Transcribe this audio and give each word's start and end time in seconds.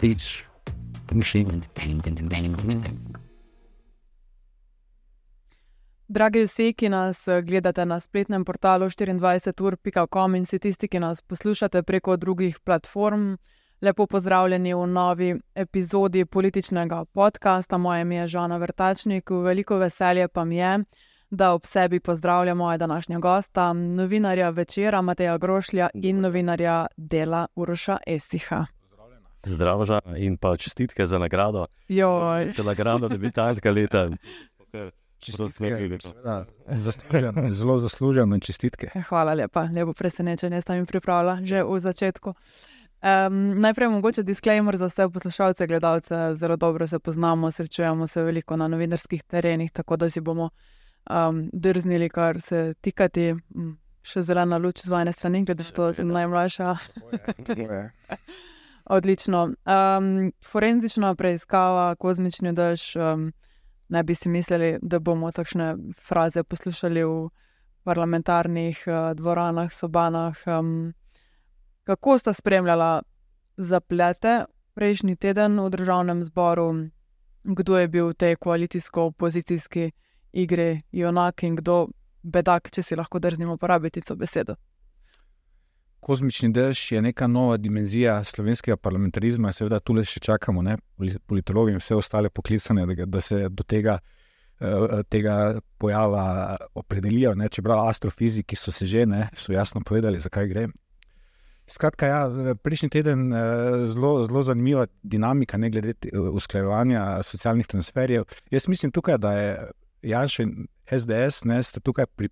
teach 0.00 0.44
machine. 1.14 1.60
Dragi 6.08 6.42
vsi, 6.44 6.72
ki 6.72 6.88
nas 6.88 7.28
eh, 7.28 7.42
gledate 7.42 7.84
na 7.84 8.00
spletnem 8.00 8.44
portalu 8.44 8.86
24.com 8.86 10.34
in 10.34 10.44
vsi 10.44 10.58
tisti, 10.58 10.88
ki 10.88 11.00
nas 11.00 11.20
poslušate 11.20 11.82
preko 11.82 12.16
drugih 12.16 12.58
platform, 12.60 13.36
lepo 13.80 14.06
pozdravljeni 14.06 14.74
v 14.74 14.86
novi 14.86 15.30
epizodi 15.54 16.24
političnega 16.24 17.04
podcasta. 17.04 17.78
Moje 17.78 18.02
ime 18.02 18.16
je 18.16 18.26
Žana 18.26 18.56
Vrtačnik, 18.56 19.30
veliko 19.30 19.76
veselje 19.76 20.28
pa 20.28 20.44
mi 20.44 20.56
je, 20.56 20.84
da 21.30 21.54
ob 21.54 21.64
sebi 21.64 22.00
pozdravljam 22.00 22.56
moja 22.56 22.76
današnja 22.76 23.18
gosta, 23.18 23.72
novinarja 23.72 24.50
večera 24.50 25.02
Mateja 25.02 25.38
Grošlja 25.38 25.88
in 25.94 26.20
novinarja 26.20 26.86
dela 26.96 27.46
Uroša 27.56 27.98
Esiha. 28.06 28.66
Zdravo, 29.46 29.84
Žana, 29.84 30.16
in 30.16 30.36
pa 30.36 30.56
čestitke 30.56 31.06
za 31.06 31.18
nagrado. 31.18 31.66
Za 32.56 32.62
nagrado, 32.62 33.08
da 33.08 33.18
bi 33.18 33.30
ta 33.30 33.54
leta. 33.64 34.08
Čestitke, 35.18 35.98
zaslužen, 36.66 37.52
zelo 37.52 37.78
zaslužen 37.78 38.34
in 38.34 38.40
čestitke. 38.40 38.90
Hvala 39.08 39.34
lepa, 39.34 39.68
lepo 39.74 39.92
presenečenje 39.92 40.60
sta 40.60 40.74
mi 40.74 40.86
pripravila 40.86 41.38
že 41.42 41.62
v 41.62 41.78
začetku. 41.78 42.34
Um, 43.02 43.60
najprej 43.60 43.88
mogoče 43.88 44.22
disclaimer 44.22 44.76
za 44.78 44.86
vse 44.86 45.08
poslušalce, 45.10 45.66
gledalce, 45.66 46.34
zelo 46.34 46.56
dobro 46.56 46.86
se 46.86 46.98
poznamo, 46.98 47.50
srečujemo 47.50 48.06
se 48.06 48.22
veliko 48.22 48.56
na 48.56 48.68
novinarskih 48.68 49.22
terenih, 49.22 49.72
tako 49.72 49.96
da 49.96 50.10
si 50.10 50.20
bomo 50.20 50.50
um, 51.10 51.50
drznili, 51.52 52.08
kar 52.08 52.40
se 52.40 52.74
tikati. 52.80 53.34
Še 54.02 54.24
zelena 54.26 54.56
luč 54.58 54.80
z 54.82 54.90
vajne 54.90 55.12
strani, 55.14 55.44
glede 55.46 55.62
na 55.62 55.70
to, 55.70 55.84
da 55.86 55.92
sem 55.94 56.08
najmlajša. 56.10 56.74
Odlično. 58.84 59.42
Um, 59.44 60.32
forenzična 60.44 61.14
preiskava, 61.14 61.94
kozmični 61.94 62.52
dež. 62.52 62.96
Um, 62.96 63.32
ne 63.88 64.02
bi 64.02 64.14
si 64.14 64.28
mislili, 64.28 64.78
da 64.82 64.98
bomo 64.98 65.32
takšne 65.32 65.76
fraze 66.00 66.42
poslušali 66.42 67.04
v 67.04 67.28
parlamentarnih 67.84 68.84
uh, 68.86 69.12
dvoranah, 69.16 69.72
sobanah. 69.72 70.36
Um, 70.46 70.92
kako 71.84 72.18
sta 72.18 72.32
spremljala 72.32 73.02
zaplete 73.56 74.44
prejšnji 74.74 75.16
teden 75.16 75.60
v 75.60 75.70
državnem 75.70 76.24
zboru, 76.24 76.88
kdo 77.44 77.78
je 77.78 77.88
bil 77.88 78.08
v 78.08 78.14
tej 78.14 78.36
koalicijsko-opozicijski 78.36 79.90
igri, 80.32 80.82
junak 80.92 81.42
in 81.42 81.56
kdo 81.56 81.88
bedak, 82.22 82.70
če 82.70 82.82
si 82.82 82.96
lahko 82.96 83.18
drznimo 83.18 83.58
uporabiti 83.58 84.00
to 84.00 84.16
besedo. 84.16 84.54
Kozmični 86.02 86.48
dež 86.50 86.80
je 86.92 87.00
neka 87.02 87.28
nova 87.30 87.56
dimenzija 87.56 88.16
slovenskega 88.26 88.76
parlamentarizma, 88.76 89.52
seveda 89.54 89.78
tu 89.80 89.94
le 89.94 90.02
še 90.02 90.18
čakamo, 90.20 90.62
ne, 90.66 90.74
politologi 91.30 91.70
in 91.70 91.78
vse 91.78 91.94
ostale 91.94 92.30
poklicane, 92.30 92.86
da, 92.90 93.06
da 93.06 93.20
se 93.22 93.44
do 93.48 93.62
tega, 93.62 94.00
uh, 94.58 94.96
tega 95.06 95.36
pojava 95.78 96.56
opredelijo. 96.74 97.36
Ne, 97.38 97.46
čeprav 97.48 97.84
astrofiziki 97.86 98.58
so 98.58 98.74
se 98.74 98.86
že 98.86 99.06
ne, 99.06 99.28
so 99.38 99.54
jasno 99.54 99.82
povedali, 99.86 100.18
zakaj 100.20 100.48
gre. 100.50 100.64
Skratka, 101.70 102.08
ja, 102.10 102.22
prejšnji 102.58 102.88
teden 102.90 103.28
je 103.32 103.86
zelo, 103.92 104.24
zelo 104.26 104.42
zanimiva 104.42 104.88
dinamika, 105.02 105.56
ne 105.56 105.70
glede 105.70 105.94
usklajevanja 106.12 107.22
socialnih 107.22 107.66
transferjev. 107.66 108.26
Jaz 108.50 108.66
mislim 108.68 108.90
tukaj, 108.90 109.18
da 109.22 109.32
je 109.38 109.52
Janš 110.02 110.38
in 110.42 110.66
SDS 110.90 111.44
ne, 111.46 111.60
tukaj 111.82 112.06
pri, 112.16 112.28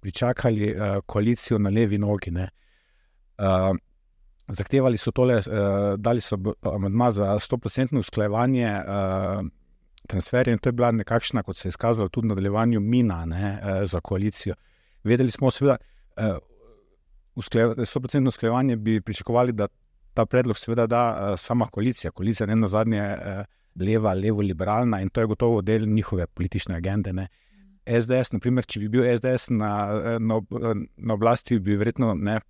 pričakali 0.00 0.72
koalicijo 1.06 1.58
na 1.58 1.70
levi 1.70 1.98
nogi. 1.98 2.32
Ne. 2.32 2.48
Uh, 3.40 3.76
zahtevali 4.52 4.98
so 4.98 5.12
tole, 5.14 5.38
uh, 5.38 5.94
dali 5.96 6.20
so 6.20 6.36
amadma 6.62 7.10
za 7.10 7.24
100% 7.38 7.98
usklajevanje 7.98 8.66
uh, 8.66 9.46
transferjev, 10.08 10.52
in 10.52 10.58
to 10.58 10.68
je 10.68 10.72
bila 10.72 10.90
nekakšna, 10.92 11.42
kot 11.42 11.56
se 11.56 11.68
je 11.68 11.70
izkazalo, 11.70 12.08
tudi 12.08 12.28
nadaljevanju 12.28 12.80
mina 12.80 13.24
ne, 13.26 13.60
uh, 13.62 13.88
za 13.88 14.00
koalicijo. 14.00 14.54
Vedeli 15.04 15.30
smo, 15.30 15.50
seveda, 15.50 15.76
uh, 16.16 16.36
usklaj, 17.34 17.64
100% 17.64 18.28
usklajevanje 18.28 18.76
bi 18.76 19.00
pričakovali, 19.00 19.52
da 19.52 19.68
ta 20.14 20.26
predlog 20.26 20.58
seveda 20.58 20.86
da 20.86 21.02
uh, 21.10 21.38
sama 21.38 21.66
koalicija. 21.66 22.10
Koalicija 22.10 22.46
je 22.48 22.56
na 22.56 22.66
zadnje 22.66 23.02
uh, 23.02 23.44
leva, 23.80 24.14
levo-liberalna 24.14 25.00
in 25.00 25.08
to 25.08 25.20
je 25.20 25.26
gotovo 25.26 25.62
del 25.62 25.86
njihove 25.86 26.26
politične 26.26 26.76
agende. 26.76 27.12
Ne. 27.12 27.28
SDS, 27.86 28.32
naprimer, 28.32 28.66
če 28.66 28.80
bi 28.80 28.88
bil 28.88 29.06
SDS 29.16 29.48
na, 29.50 29.70
na, 30.18 30.40
na 30.96 31.14
oblasti, 31.14 31.58
bi 31.58 31.76
verjetno 31.76 32.14
ne 32.14 32.40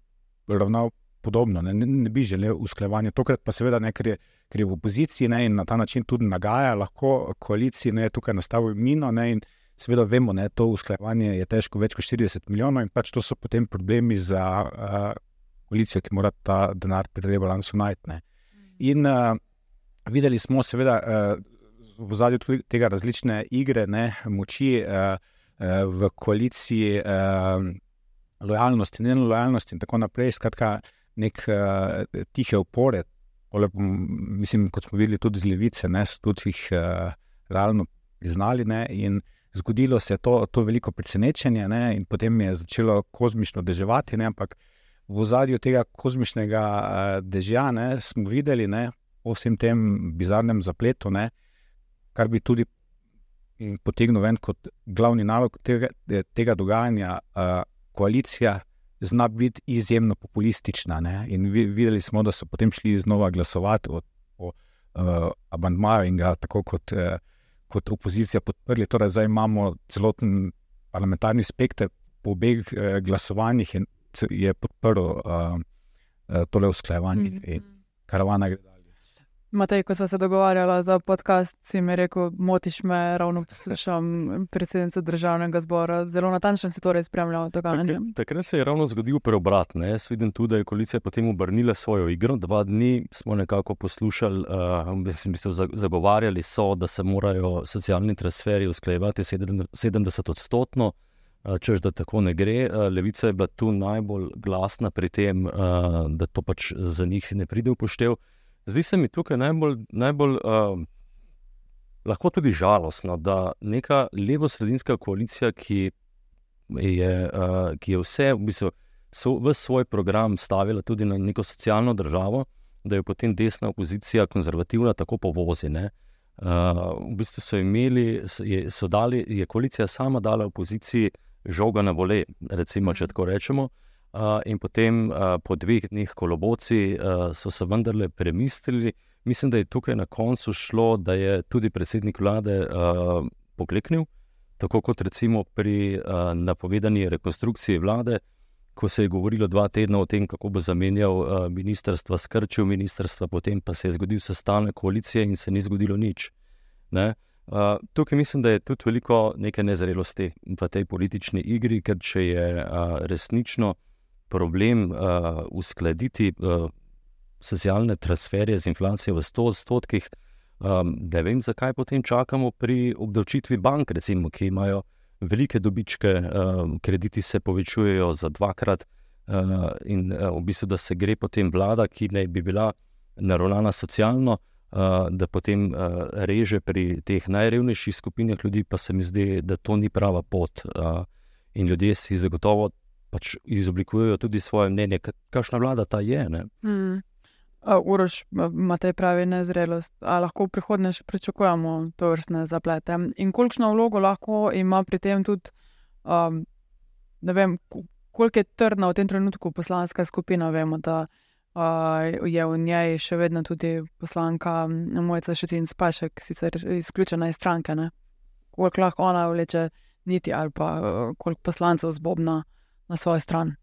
ravnal 0.58 0.90
podobno, 1.20 1.62
ne, 1.62 1.74
ne 1.74 2.10
bi 2.10 2.22
želel 2.22 2.56
usklajevanja. 2.58 3.10
Tokrat 3.10 3.42
pa 3.44 3.52
seveda 3.52 3.78
ne, 3.78 3.92
ker 3.92 4.14
je, 4.14 4.16
ker 4.48 4.62
je 4.62 4.66
v 4.66 4.76
opoziciji 4.76 5.28
ne, 5.28 5.44
in 5.46 5.58
na 5.60 5.64
ta 5.68 5.76
način 5.76 6.04
tudi 6.04 6.28
nagaja, 6.28 6.74
lahko 6.74 7.34
koaliciji 7.38 7.92
ne, 7.92 8.08
tukaj 8.08 8.34
nastavi 8.34 8.74
mino. 8.74 9.10
Ne, 9.12 9.34
seveda 9.80 10.04
vemo, 10.04 10.32
da 10.36 10.48
to 10.48 10.66
usklajevanje 10.74 11.34
je 11.38 11.46
težko 11.48 11.80
več 11.80 11.96
kot 11.96 12.04
40 12.04 12.50
milijonov 12.52 12.84
in 12.84 12.90
pač 12.92 13.12
to 13.14 13.22
so 13.24 13.36
potem 13.36 13.66
problemi 13.66 14.16
za 14.20 14.42
uh, 14.64 15.12
koalicijo, 15.68 16.02
ki 16.04 16.16
mora 16.16 16.32
ta 16.44 16.72
denar 16.74 17.08
pri 17.12 17.34
rebalansu 17.34 17.78
najti. 17.80 18.18
In 18.90 19.06
uh, 19.08 19.36
videli 20.12 20.38
smo 20.38 20.64
seveda 20.66 20.98
uh, 21.00 21.44
v 22.00 22.16
zadju 22.16 22.60
tega 22.68 22.88
različne 22.92 23.44
igre, 23.56 23.86
ne, 23.86 24.10
moči 24.28 24.80
uh, 24.82 25.16
uh, 25.16 25.84
v 25.88 26.12
koaliciji. 26.16 27.00
Uh, 27.00 27.70
lojalnost 28.40 29.00
in 29.00 29.06
nelojalnost 29.10 29.72
in 29.72 29.80
tako 29.82 30.00
naprej. 30.00 30.32
Skratka, 30.38 30.78
nek 31.20 31.42
uh, 31.48 32.04
tihe 32.32 32.58
upore, 32.60 33.04
mislim, 33.52 34.68
kot 34.70 34.88
smo 34.88 34.98
videli 34.98 35.18
tudi 35.18 35.40
z 35.42 35.50
levice, 35.50 35.88
ne, 35.88 36.04
so 36.06 36.20
tudi 36.22 36.50
jih 36.50 36.62
uh, 36.72 37.12
realno 37.50 37.86
priznali. 38.18 38.64
Ne, 38.64 38.86
in 38.90 39.20
zgodilo 39.54 40.00
se 40.00 40.14
je 40.14 40.18
to, 40.18 40.46
to 40.50 40.62
veliko 40.62 40.92
presenečenje, 40.92 41.68
ne, 41.68 41.96
in 41.96 42.04
potem 42.04 42.40
je 42.40 42.54
začelo 42.54 43.02
kozmično 43.02 43.62
deževati. 43.62 44.16
Ne, 44.16 44.30
ampak 44.30 44.56
v 45.08 45.24
zadju 45.24 45.58
tega 45.58 45.84
kozmičnega 45.84 46.64
uh, 46.64 47.14
dežja 47.26 47.70
ne, 47.74 48.00
smo 48.00 48.28
videli, 48.30 48.66
da 48.70 48.90
po 49.22 49.34
vsem 49.34 49.56
tem 49.56 50.12
bizarnem 50.16 50.62
zapletu, 50.62 51.10
ne, 51.10 51.30
kar 52.12 52.28
bi 52.28 52.40
tudi. 52.40 52.64
Potegnil 53.84 54.22
ven 54.22 54.38
kot 54.40 54.70
glavni 54.88 55.20
nalog 55.28 55.58
tega, 55.60 55.90
tega 56.32 56.54
dogajanja, 56.56 57.18
uh, 57.36 57.58
koalicija 57.92 58.60
zna 59.00 59.28
biti 59.28 59.62
izjemno 59.66 60.14
populistična. 60.14 61.00
Ne? 61.00 61.24
In 61.28 61.50
videli 61.50 62.00
smo, 62.00 62.22
da 62.22 62.32
so 62.32 62.46
potem 62.46 62.72
šli 62.72 62.98
znova 63.00 63.30
glasovati 63.30 63.90
o, 63.90 64.00
o 64.38 64.46
uh, 64.46 65.30
abandmaju 65.48 66.08
in 66.08 66.16
ga 66.16 66.34
tako 66.34 66.62
kot, 66.62 66.92
uh, 66.92 66.98
kot 67.68 67.90
opozicija 67.90 68.40
podprli. 68.40 68.86
Torej, 68.86 69.10
zdaj 69.10 69.24
imamo 69.24 69.74
celoten 69.88 70.52
parlamentarni 70.90 71.44
spekter 71.44 71.88
po 72.22 72.30
obeh 72.30 72.58
uh, 72.58 72.98
glasovanjih 73.00 73.74
in 73.74 73.86
je 74.30 74.54
podprl 74.54 75.00
uh, 75.00 75.20
uh, 75.24 76.44
tole 76.50 76.68
usklajevanje, 76.68 77.30
mm 77.30 77.40
-hmm. 77.42 77.62
karavana 78.06 78.48
gre. 78.48 78.69
Matej, 79.52 79.82
ko 79.82 79.94
smo 79.94 80.08
se 80.08 80.18
dogovarjali 80.18 80.82
za 80.82 80.98
podcast, 80.98 81.56
si 81.62 81.80
mi 81.80 81.96
rekel, 81.96 82.30
motiš 82.38 82.82
me, 82.82 83.18
ravno 83.18 83.44
poslušam 83.48 84.04
predsednico 84.50 85.00
državnega 85.00 85.60
zbora. 85.60 86.06
Zelo 86.06 86.30
natančno 86.30 86.70
si 86.70 86.80
torej 86.80 87.04
spremljal 87.04 87.50
dogajanje. 87.50 87.92
Takrat, 87.92 88.14
takrat 88.16 88.46
se 88.46 88.58
je 88.58 88.64
ravno 88.64 88.86
zgodil 88.86 89.20
preobrat. 89.20 89.74
Ne? 89.74 89.90
Jaz 89.90 90.10
vidim 90.10 90.32
tudi, 90.32 90.50
da 90.50 90.56
je 90.56 90.64
koalicija 90.64 91.00
potem 91.00 91.28
obrnila 91.28 91.74
svojo 91.74 92.08
igro. 92.08 92.36
Dva 92.36 92.64
dni 92.64 93.06
smo 93.12 93.34
nekako 93.34 93.74
poslušali, 93.74 94.44
uh, 94.48 94.96
mislim, 94.96 95.34
zagovarjali 95.72 96.42
so, 96.42 96.74
da 96.74 96.86
se 96.86 97.02
morajo 97.02 97.66
socialni 97.66 98.14
transferi 98.14 98.66
usklajevati 98.66 99.22
70 99.22 100.30
odstotno. 100.30 100.92
Čež 101.60 101.80
da 101.80 101.90
tako 101.90 102.20
ne 102.20 102.34
gre. 102.34 102.68
Uh, 102.70 102.92
Levica 102.92 103.26
je 103.26 103.32
bila 103.32 103.46
tu 103.46 103.72
najbolj 103.72 104.28
glasna 104.36 104.90
pri 104.90 105.08
tem, 105.08 105.46
uh, 105.46 105.52
da 106.08 106.26
to 106.26 106.42
pač 106.42 106.72
za 106.76 107.06
njih 107.06 107.32
ne 107.32 107.46
pride 107.46 107.70
v 107.70 107.74
poštev. 107.74 108.14
Zdi 108.66 108.82
se 108.82 108.96
mi 108.96 109.08
tukaj 109.08 109.36
najbolj, 109.36 109.76
najbolj 109.92 110.36
uh, 110.44 110.78
lahko 112.04 112.30
tudi 112.30 112.52
žalostno, 112.52 113.16
da 113.16 113.52
neka 113.60 114.06
levo-sredinska 114.12 114.96
koalicija, 114.96 115.52
ki 115.52 115.90
je, 116.68 117.30
uh, 117.34 117.72
ki 117.80 117.92
je 117.92 118.02
vse 118.02 118.32
v, 118.34 118.38
bistvu, 118.46 118.70
so, 119.12 119.34
v 119.38 119.54
svoj 119.54 119.84
program 119.84 120.36
stavila 120.38 120.82
tudi 120.82 121.04
na 121.04 121.18
neko 121.18 121.42
socialno 121.42 121.94
državo, 121.94 122.44
da 122.84 122.96
jo 122.96 123.02
potem 123.02 123.34
desna 123.34 123.68
opozicija, 123.68 124.26
konzervativna, 124.26 124.94
tako 124.94 125.18
povozi. 125.18 125.68
Ne? 125.68 125.90
Uh, 126.36 126.46
v 127.10 127.16
bistvu 127.16 127.44
so 127.44 127.58
imeli, 127.60 128.22
je, 128.44 128.70
so 128.70 128.88
dali, 128.88 129.24
je 129.28 129.46
koalicija 129.46 129.86
sama 129.86 130.20
dala 130.20 130.46
opoziciji 130.46 131.10
žoga 131.44 131.82
na 131.82 131.92
vole, 131.96 132.24
recimo, 132.50 132.94
če 132.94 133.04
mhm. 133.04 133.08
tako 133.08 133.24
rečemo. 133.24 133.62
Uh, 133.64 133.89
in 134.46 134.58
potem 134.58 135.10
uh, 135.10 135.38
po 135.44 135.54
dveh 135.56 135.86
dneh 135.90 136.10
koloboci 136.14 136.96
uh, 136.98 137.30
so 137.32 137.50
se 137.50 137.64
vendarle 137.64 138.08
premislili. 138.08 138.92
Mislim, 139.24 139.50
da 139.50 139.58
je 139.58 139.64
tukaj 139.64 139.96
na 139.96 140.06
koncu 140.06 140.52
šlo, 140.52 140.96
da 140.96 141.14
je 141.14 141.42
tudi 141.42 141.70
predsednik 141.70 142.20
vlade 142.20 142.60
uh, 142.60 143.26
pokleknil, 143.56 144.04
tako 144.58 144.80
kot 144.80 145.00
recimo 145.00 145.44
pri 145.44 145.98
uh, 145.98 146.32
napovedani 146.34 147.08
rekonstrukciji 147.08 147.78
vlade, 147.78 148.18
ko 148.74 148.88
se 148.88 149.02
je 149.02 149.08
govorilo 149.08 149.46
dva 149.46 149.68
tedna 149.68 149.98
o 149.98 150.06
tem, 150.06 150.26
kako 150.26 150.48
bo 150.48 150.60
zamenjal 150.60 151.18
uh, 151.18 151.48
ministrstva, 151.48 152.18
skrčil 152.18 152.64
ministrstva, 152.64 153.28
potem 153.28 153.60
pa 153.60 153.74
se 153.74 153.88
je 153.88 153.92
zgodil 153.92 154.20
sestanek 154.20 154.74
koalicije 154.74 155.24
in 155.24 155.36
se 155.36 155.50
ni 155.50 155.60
zgodilo 155.60 155.96
nič. 155.96 156.30
Uh, 156.90 157.76
tukaj 157.92 158.18
mislim, 158.18 158.42
da 158.42 158.50
je 158.50 158.60
tudi 158.60 158.82
veliko 158.86 159.34
neke 159.36 159.62
nezrelosti 159.62 160.32
v 160.60 160.68
tej 160.68 160.84
politični 160.84 161.40
igri, 161.40 161.82
ker 161.82 161.98
če 162.00 162.26
je 162.26 162.64
uh, 162.64 162.98
resnično 163.04 163.74
problem 164.30 164.90
uh, 164.90 165.42
uskladiti 165.50 166.30
uh, 166.38 166.68
socialne 167.40 167.96
transferje 167.96 168.58
z 168.58 168.70
inflacijo 168.70 169.16
v 169.16 169.24
100 169.24 169.46
odstotkih, 169.52 170.08
um, 170.60 170.94
ne 171.12 171.22
vem, 171.22 171.40
zakaj 171.42 171.74
potem 171.74 172.02
čakamo 172.02 172.50
pri 172.50 172.94
obdavčitvi 172.98 173.56
bank, 173.56 173.90
recimo, 173.90 174.30
ki 174.30 174.46
imajo 174.46 174.82
velike 175.20 175.58
dobičke, 175.58 176.14
um, 176.20 176.78
krediti 176.78 177.22
se 177.22 177.40
povečujejo 177.40 178.12
za 178.12 178.28
dvakrat, 178.28 178.84
uh, 178.84 179.70
in 179.84 180.12
uh, 180.12 180.36
v 180.36 180.44
bistvu, 180.44 180.68
da 180.68 180.76
se 180.76 180.94
gre 180.94 181.16
potem 181.16 181.50
vlada, 181.50 181.88
ki 181.88 182.08
naj 182.12 182.26
bi 182.28 182.42
bila 182.42 182.72
naravnana 183.16 183.72
socialno, 183.72 184.36
uh, 184.36 185.08
da 185.10 185.26
potem 185.26 185.70
uh, 185.72 186.08
reže 186.28 186.60
pri 186.60 187.00
teh 187.04 187.28
najrevnejših 187.28 187.96
skupinah 187.96 188.44
ljudi, 188.44 188.64
pa 188.64 188.78
se 188.78 188.92
mi 188.92 189.02
zdi, 189.02 189.40
da 189.42 189.56
to 189.56 189.76
ni 189.76 189.88
prava 189.88 190.22
pot. 190.22 190.64
Uh, 190.64 191.04
in 191.54 191.66
ljudje 191.66 191.94
si 191.94 192.18
zagotovo 192.18 192.70
pač 193.10 193.36
izoblikujejo 193.44 194.16
tudi 194.16 194.40
svoje 194.40 194.70
mnenje, 194.70 194.98
kakšna 195.30 195.58
vlada 195.58 195.84
ta 195.84 196.00
je. 196.00 196.28
Mm. 196.62 197.00
Urož 197.84 198.22
ima 198.32 198.78
te 198.78 198.92
pravi 198.92 199.26
nezrelost, 199.26 199.92
ali 200.00 200.24
lahko 200.24 200.46
v 200.46 200.54
prihodnje 200.56 200.92
še 200.96 201.04
pričakujemo 201.04 201.74
to 201.96 202.12
vrstne 202.14 202.46
zaplete. 202.48 202.96
In 203.20 203.32
kolikšno 203.36 203.72
vlogo 203.74 204.00
lahko 204.00 204.48
ima 204.54 204.80
pri 204.84 204.98
tem 204.98 205.24
tudi, 205.24 205.52
um, 206.04 206.44
ne 207.20 207.32
vem, 207.36 207.58
koliko 208.12 208.40
je 208.40 208.48
trdna 208.56 208.88
v 208.88 208.96
tem 208.96 209.08
trenutku 209.08 209.52
poslanska 209.52 210.04
skupina. 210.08 210.48
Vemo, 210.50 210.78
da 210.78 211.04
uh, 211.04 212.24
je 212.24 212.46
v 212.46 212.58
njej 212.58 212.96
še 212.98 213.20
vedno 213.20 213.42
tudi 213.44 213.82
poslanka 214.00 214.64
Mojca 214.70 215.34
Šetin 215.34 215.66
Spašek, 215.66 216.22
sicer 216.24 216.56
izključena 216.78 217.28
iz 217.28 217.36
stranke. 217.36 217.76
Ne? 217.76 217.90
Koliko 218.50 218.80
lahko 218.86 219.04
ona 219.10 219.28
vleče 219.28 219.68
niti 220.08 220.32
ali 220.32 220.50
pa 220.50 220.72
uh, 220.80 221.12
koliko 221.18 221.42
poslancev 221.50 221.92
zbobna 221.92 222.40
na 222.90 222.96
svojo 222.96 223.20
stran. 223.20 223.54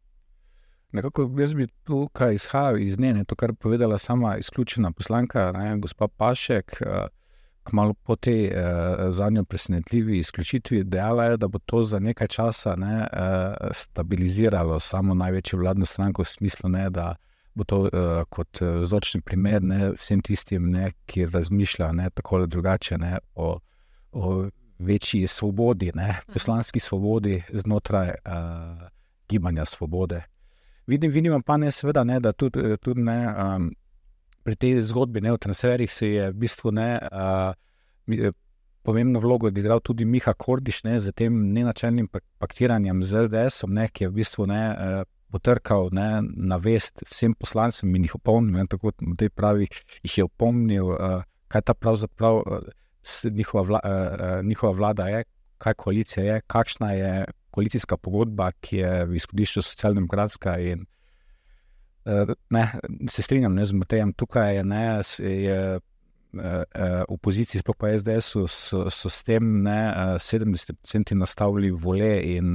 Nekako 0.91 1.31
jaz 1.39 1.53
bi 1.53 1.67
tukaj 1.83 2.35
izhajal 2.35 2.79
iz 2.79 2.99
nje, 2.99 3.23
to, 3.27 3.35
kar 3.35 3.49
je 3.49 3.53
povedala 3.53 3.97
sama 3.97 4.37
izključena 4.37 4.91
poslanka, 4.91 5.51
ne, 5.51 5.77
gospa 5.77 6.07
Pašek, 6.07 6.81
eh, 6.81 7.07
kmalo 7.63 7.93
po 7.93 8.15
tej 8.15 8.45
eh, 8.45 8.53
zadnji 9.11 9.43
presenetljivi 9.43 10.19
izključitvi, 10.19 10.83
dejala 10.83 11.25
je, 11.25 11.37
da 11.37 11.47
bo 11.47 11.59
to 11.59 11.83
za 11.83 11.99
nekaj 11.99 12.27
časa 12.27 12.75
ne, 12.75 13.07
eh, 13.13 13.55
stabiliziralo 13.73 14.79
samo 14.79 15.13
največjo 15.13 15.59
vladno 15.59 15.85
stranko, 15.85 16.21
v 16.21 16.25
smislu, 16.25 16.69
ne, 16.69 16.89
da 16.89 17.15
bo 17.57 17.63
to 17.63 17.85
eh, 17.87 18.23
kot 18.29 18.61
eh, 18.61 18.77
vzročni 18.79 19.21
primer 19.21 19.63
ne, 19.63 19.91
vsem 19.97 20.21
tistim, 20.21 20.71
ne, 20.71 20.91
ki 21.05 21.25
razmišljajo 21.25 22.09
tako 22.13 22.35
ali 22.35 22.47
drugače 22.47 22.97
ne, 22.97 23.17
o, 23.35 23.59
o 24.11 24.45
večji 24.79 25.27
svobodi, 25.27 25.91
ne, 25.95 26.19
poslanski 26.33 26.79
svobodi 26.79 27.41
znotraj 27.53 28.07
eh, 28.07 28.87
gibanja 29.29 29.65
svobode. 29.65 30.21
Vidim, 30.87 31.11
vidim 31.11 31.41
pa 31.43 31.57
ne, 31.57 31.71
seveda, 31.71 32.03
ne, 32.03 32.19
da 32.19 32.31
tudi, 32.33 32.77
tudi 32.81 33.03
ne, 33.03 33.19
um, 33.27 33.71
pri 34.43 34.55
tej 34.55 34.81
zgodbi 34.87 35.21
ne, 35.21 35.33
o 35.35 35.37
transferih 35.37 35.91
se 35.91 36.07
je 36.13 36.29
v 36.31 36.37
bistvu 36.45 36.71
ne, 36.71 36.89
uh, 37.11 38.31
pomembno 38.87 39.19
vlogo 39.19 39.47
odigral 39.51 39.81
tudi 39.83 40.05
Miha 40.05 40.33
Kordiš 40.33 40.83
ne, 40.87 40.95
z 41.03 41.11
tem 41.11 41.35
nenačelnim 41.53 42.07
paktiranjem 42.39 43.03
z 43.03 43.27
SDS-om, 43.27 43.75
ki 43.91 44.07
je 44.07 44.11
v 44.11 44.19
bistvu 44.21 44.47
ne. 44.47 44.63
Uh, 44.71 45.05
Potrkal 45.27 45.89
ne, 45.91 46.21
na 46.23 46.55
vest 46.55 47.01
vsem 47.03 47.33
poslancem 47.35 47.91
in 47.99 48.05
jih 48.05 48.13
opomnil, 48.15 48.63
tako 48.71 48.93
da 48.95 49.25
je 49.27 49.29
pravi, 49.35 49.65
jih 50.07 50.13
je 50.21 50.23
opomnil, 50.23 50.93
uh, 50.93 51.25
kaj 51.51 51.65
ta 51.67 51.73
pravzaprav 51.75 52.39
uh, 52.39 52.69
njihova, 53.35 53.63
vla, 53.67 53.81
uh, 53.83 54.45
njihova 54.47 54.71
vlada 54.71 55.09
je, 55.11 55.25
kaj 55.59 55.75
koalicija 55.83 56.23
je, 56.23 56.41
kakšna 56.47 56.91
je 56.95 57.11
koalicijska 57.57 57.97
pogodba, 57.97 58.51
ki 58.61 58.83
je 58.83 58.93
v 59.09 59.17
izhodišču 59.17 59.63
socialdemokratska. 59.65 60.57
In, 60.61 60.85
uh, 62.05 62.33
ne, 62.53 62.65
se 63.09 63.25
strinjam 63.25 63.57
ne, 63.57 63.65
z 63.65 63.73
Matejem, 63.73 64.13
tukaj 64.13 64.59
je, 64.59 64.63
ne, 64.63 64.83
je 65.25 65.61
uh, 65.77 65.81
v 66.37 67.15
opoziciji, 67.17 67.63
sploh 67.63 67.77
pa 67.79 67.95
SDS, 67.97 68.35
so, 68.45 68.83
so 68.93 69.09
s 69.09 69.25
tem 69.25 69.63
ne, 69.65 69.79
uh, 69.89 70.21
70% 70.21 71.17
nastavili 71.17 71.71
vole 71.73 72.13
in 72.35 72.53